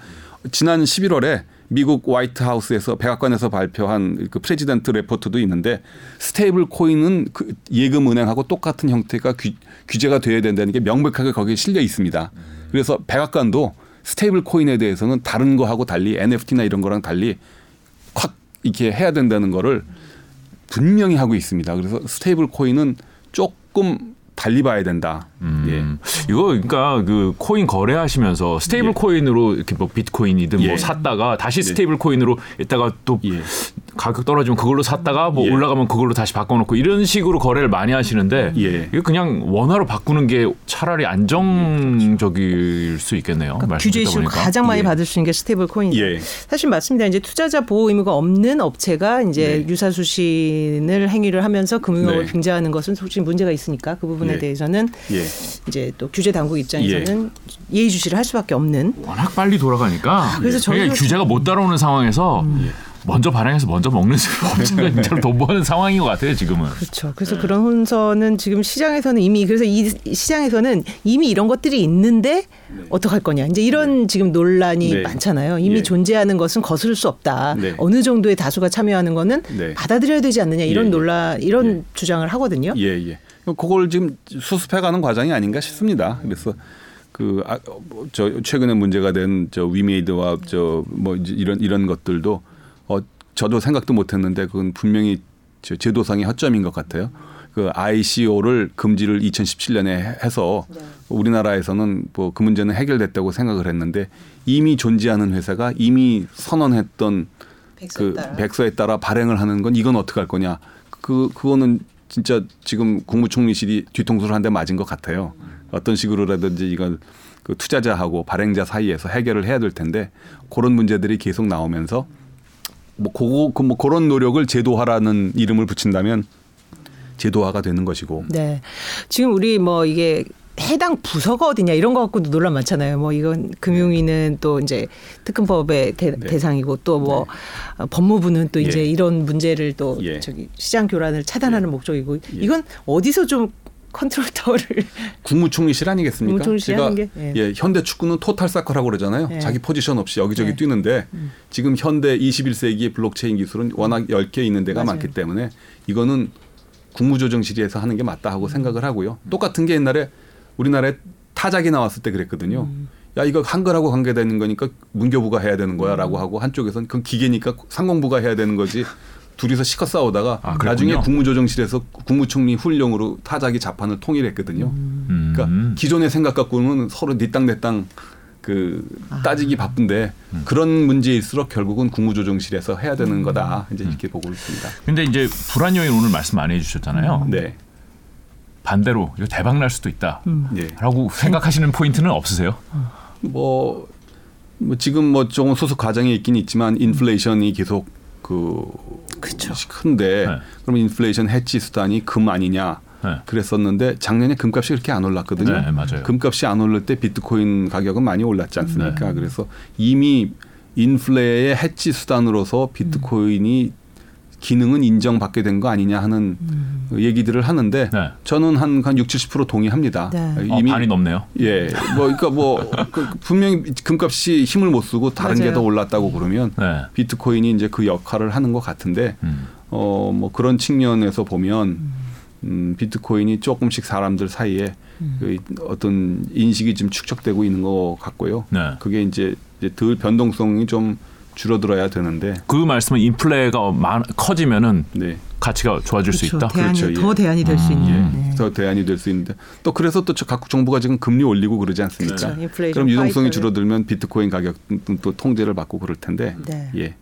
[0.51, 5.81] 지난 11월에 미국 White House에서 백악관에서 발표한 그 President Report도 있는데
[6.19, 9.53] 스테이블 코인은 그 예금 은행하고 똑같은 형태가 규,
[9.87, 12.31] 규제가 돼야 된다는 게 명백하게 거기에 실려 있습니다.
[12.69, 13.73] 그래서 백악관도
[14.09, 17.37] 스테이블 코인에 대해서는 다른 거하고 달리 NFT나 이런 거랑 달리
[18.15, 18.33] 확
[18.63, 19.83] 이렇게 해야 된다는 거를
[20.67, 21.75] 분명히 하고 있습니다.
[21.75, 22.95] 그래서 스테이블 코인은
[23.31, 25.27] 조금 달리 봐야 된다.
[25.41, 25.65] 음.
[25.67, 26.31] 예.
[26.31, 28.93] 이거 그러니까 그 코인 거래하시면서 스테이블 예.
[28.93, 30.69] 코인으로 이렇게 뭐 비트코인이든 뭐 예.
[30.69, 31.63] 뭐 샀다가 다시 예.
[31.63, 33.41] 스테이블 코인으로 있다가 또 예.
[33.99, 35.51] 가격 떨어지면 그걸로 샀다가 뭐 예.
[35.51, 41.05] 올라가면 그걸로 다시 바꿔놓고 이런 식으로 거래를 많이 하시는데 이거 그냥 원화로 바꾸는 게 차라리
[41.05, 43.55] 안정적일 수 있겠네요.
[43.55, 46.19] 그러니까 규제 이슈 가장 많이 받을 수 있는 게 스테이블 코인이에요.
[46.47, 47.07] 사실 맞습니다.
[47.07, 49.67] 이제 투자자 보호 의무가 없는 업체가 이제 네.
[49.67, 52.31] 유사수신을 행위를 하면서 금융업을 네.
[52.31, 54.39] 빙자하는 것은 솔직히 문제가 있으니까 그 부분 부분에 예.
[54.39, 55.25] 대해서는 예.
[55.67, 57.31] 이제 또 규제 당국 입장에서는
[57.73, 57.77] 예.
[57.77, 58.93] 예의주시를 할 수밖에 없는.
[59.05, 60.23] 워낙 빨리 돌아가니까.
[60.23, 62.41] 아, 그래서 저희 규제가 못 따라오는 상황에서.
[62.41, 62.71] 음.
[63.05, 66.69] 먼저 발행해서 먼저 먹는 업체가 진짜로 돈 버는 상황인 것 같아요 지금은.
[66.69, 67.13] 그렇죠.
[67.15, 67.41] 그래서 네.
[67.41, 72.83] 그런 혼선은 지금 시장에서는 이미 그래서 이 시장에서는 이미 이런 것들이 있는데 네.
[72.89, 74.07] 어떡할 거냐 이제 이런 네.
[74.07, 75.01] 지금 논란이 네.
[75.01, 75.59] 많잖아요.
[75.59, 75.83] 이미 예.
[75.83, 77.55] 존재하는 것은 거스를 수 없다.
[77.55, 77.73] 네.
[77.77, 79.73] 어느 정도의 다수가 참여하는 거는 네.
[79.73, 80.87] 받아들여야 되지 않느냐 이런 예.
[80.87, 80.91] 예.
[80.91, 81.83] 논란 이런 예.
[81.93, 82.73] 주장을 하거든요.
[82.77, 83.19] 예 예.
[83.45, 86.19] 그걸 지금 수습해가는 과정이 아닌가 싶습니다.
[86.21, 86.53] 그래서
[87.11, 87.57] 그저 아,
[87.89, 88.07] 뭐
[88.43, 92.41] 최근에 문제가 된 저 위메이드와 저 뭐 이런 이런 것들도
[92.89, 92.99] 어
[93.35, 95.21] 저도 생각도 못했는데 그건 분명히
[95.61, 97.11] 저 제도상의 허점인 것 같아요.
[97.53, 100.79] 그 ICO를 금지를 2017년에 해서 네.
[101.09, 104.07] 우리나라에서는 뭐 그 문제는 해결됐다고 생각을 했는데
[104.45, 107.27] 이미 존재하는 회사가 이미 선언했던
[107.77, 108.33] 백서에 그 따라.
[108.35, 110.59] 백서에 따라 발행을 하는 건 이건 어떻게 할 거냐.
[111.01, 111.79] 그 그거는
[112.09, 115.33] 진짜 지금 국무총리실이 뒤통수를 한 대 맞은 것 같아요.
[115.71, 116.99] 어떤 식으로라든지 이걸
[117.43, 120.11] 그 투자자하고 발행자 사이에서 해결을 해야 될 텐데
[120.49, 122.07] 그런 문제들이 계속 나오면서
[122.99, 126.25] 뭐 그거 그뭐 그런 노력을 제도화라는 이름을 붙인다면
[127.17, 128.25] 제도화가 되는 것이고.
[128.29, 128.61] 네.
[129.09, 130.23] 지금 우리 뭐 이게
[130.59, 132.97] 해당 부서가 어디냐 이런 거 갖고도 논란 많잖아요.
[132.97, 134.87] 뭐 이건 금융위는 또 이제
[135.23, 136.39] 특검법의 대, 네.
[136.39, 137.25] 상이고 또뭐
[137.79, 137.85] 네.
[137.89, 138.85] 법무부는 또 이제 예.
[138.85, 140.19] 이런 문제를 또 예.
[140.19, 141.71] 저기 시장 교란을 차단하는 예.
[141.71, 142.19] 목적이고 예.
[142.33, 143.51] 이건 어디서 좀
[143.91, 144.65] 컨트롤 타워를
[145.23, 146.33] 국무총리실 아니겠습니까?
[146.33, 147.33] 국무총리실 제가 게, 예.
[147.35, 147.53] 예.
[147.55, 149.29] 현대 축구는 total soccer라고 그러잖아요.
[149.31, 149.39] 예.
[149.39, 150.55] 자기 포지션 없이 여기저기 예.
[150.55, 151.31] 뛰는데 음.
[151.49, 154.97] 지금 현대 21세기 블록체인 기술은 워낙 10개 있는 데가 맞아요.
[154.97, 155.49] 많기 때문에
[155.87, 156.31] 이거는
[156.93, 158.49] 국무조정실에서 하는 게 맞다 하고 음.
[158.49, 159.17] 생각을 하고요.
[159.29, 160.09] 똑같은 게 옛날에
[160.57, 160.97] 우리나라에
[161.33, 162.63] 타작이 나왔을 때 그랬거든요.
[162.63, 162.89] 음.
[163.17, 166.21] 야 이거 한글하고 관계되는 거니까 문교부가 해야 되는 거야라고 음.
[166.21, 168.85] 하고 한쪽에서는 그건 기계니까 상공부가 해야 되는 거지.
[169.39, 174.65] 둘이서 시커 싸우다가 아, 나중에 국무조정실에서 국무총리 훈령으로 타작이 자판을 통일했거든요.
[174.65, 175.33] 음.
[175.33, 177.87] 그러니까 기존의 생각 갖고는 서로 니땅내땅
[178.41, 179.21] 그 아.
[179.21, 180.41] 따지기 바쁜데 음.
[180.43, 183.23] 그런 문제일수록 결국은 국무조정실에서 해야 되는 음.
[183.23, 184.69] 거다 이제 이렇게 보고 있습니다.
[184.85, 187.27] 근데 이제 불안 요인 오늘 말씀 안 해주셨잖아요.
[187.29, 187.55] 네.
[188.63, 191.07] 반대로 이거 대박 날 수도 있다라고 음.
[191.11, 192.55] 생각하시는 포인트는 없으세요?
[193.21, 193.87] 뭐,
[194.57, 197.87] 뭐 지금 뭐 조금 소속 과정에 있긴 있지만 인플레이션이 계속
[198.21, 198.65] 그
[199.19, 199.53] 그쵸.
[199.67, 200.37] 큰데 네.
[200.63, 203.15] 그러면 인플레이션 해치 수단이 금 아니냐 네.
[203.25, 205.51] 그랬었는데 작년에 금값이 그렇게 안 올랐거든요.
[205.51, 206.03] 네, 맞아요.
[206.03, 209.07] 금값이 안 오를 때 비트코인 가격은 많이 올랐지 않습니까?
[209.07, 209.13] 네.
[209.13, 209.47] 그래서
[209.77, 210.31] 이미
[210.75, 213.73] 인플레의 해치 수단으로서 비트코인이
[214.39, 216.87] 기능은 인정받게 된 거 아니냐 하는 음.
[216.97, 218.09] 얘기들을 하는데 네.
[218.23, 220.09] 저는 한, 한 60, 70% 동의합니다.
[220.11, 220.47] 네.
[220.49, 221.23] 어, 반이 넘네요.
[221.41, 225.51] 예, 뭐 그러니까 뭐 그, 분명히 금값이 힘을 못 쓰고 다른 게.
[225.51, 226.83] 더 올랐다고 그러면 네.
[226.93, 229.47] 비트코인이 이제 그 역할을 하는 것 같은데 음.
[229.71, 231.79] 어뭐 그런 측면에서 보면
[232.43, 234.73] 음, 비트코인이 조금씩 사람들 사이에
[235.19, 235.37] 그
[235.67, 238.45] 어떤 인식이 좀 축적되고 있는 것 같고요.
[238.49, 238.71] 네.
[238.79, 240.97] 그게 이제, 이제 덜 변동성이 좀
[241.39, 245.17] 줄어들어야 되는데 그 말씀은 인플레가 많, 커지면은 네.
[245.39, 246.37] 가치가 좋아질 수 그렇죠.
[246.37, 246.47] 있다.
[246.49, 246.99] 대안이 그렇죠.
[246.99, 247.01] 예.
[247.01, 247.87] 더 대안이 될수 음, 있는.
[247.87, 248.35] 예, 네.
[248.35, 252.35] 더 대안이 될 수 있는데 또 그래서 또저 각국 정부가 지금 금리 올리고 그러지 않습니까?
[252.35, 252.49] 그렇죠.
[252.73, 253.31] 그럼 유동성이 fighter를.
[253.31, 256.71] 줄어들면 비트코인 가격은 또 통제를 받고 그럴 텐데 네.
[256.75, 256.95] 예.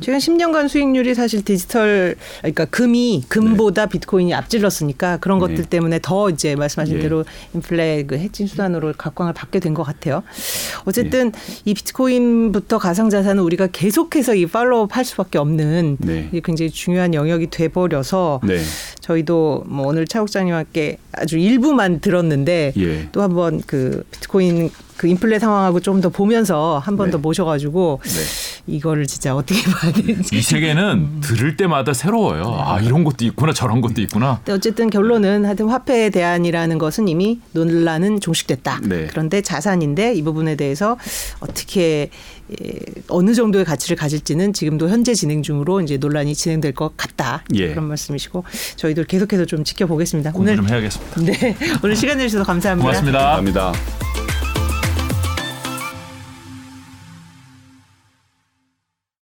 [0.00, 5.46] 최근 10년간 수익률이 사실 디지털 그러니까 금이 금보다 비트코인이 앞질렀으니까 그런 네.
[5.48, 7.00] 것들 때문에 더 이제 말씀하신 예.
[7.00, 7.24] 대로
[7.54, 10.22] 인플레 그 hedging 수단으로 각광을 받게 된 것 같아요.
[10.84, 11.32] 어쨌든
[11.64, 16.30] 이 비트코인부터 가상 자산은 우리가 계속해서 이 팔로우업 할 수밖에 없는 네.
[16.44, 18.60] 굉장히 중요한 영역이 돼 버려서 네.
[19.00, 23.08] 저희도 뭐 오늘 차 국장님께 아주 일부만 들었는데 예.
[23.12, 27.22] 또 한번 그 비트코인 그 인플레 상황하고 좀 더 보면서 한 번더 네.
[27.22, 28.10] 모셔가지고 네.
[28.66, 30.36] 이거를 진짜 어떻게 봐야 되는지.
[30.36, 32.44] 이 세계는 들을 때마다 새로워요.
[32.58, 34.36] 아 이런 것도 있구나 저런 것도 있구나.
[34.38, 38.80] 근데 어쨌든 결론은 하여튼 화폐에 대한이라는 것은 이미 논란은 종식됐다.
[38.82, 39.06] 네.
[39.08, 40.98] 그런데 자산인데 이 부분에 대해서
[41.40, 42.10] 어떻게
[42.50, 42.78] 예,
[43.08, 47.42] 어느 정도의 가치를 가질지는 지금도 현재 진행 중으로 이제 논란이 진행될 것 같다.
[47.54, 47.68] 예.
[47.70, 48.44] 그런 말씀이시고
[48.76, 50.32] 저희도 계속해서 좀 지켜보겠습니다.
[50.32, 51.20] 공부 오늘 좀 해야겠습니다.
[51.22, 52.84] 네 오늘 시간 내주셔서 감사합니다.
[52.84, 53.18] 고맙습니다.
[53.18, 54.23] 감사합니다.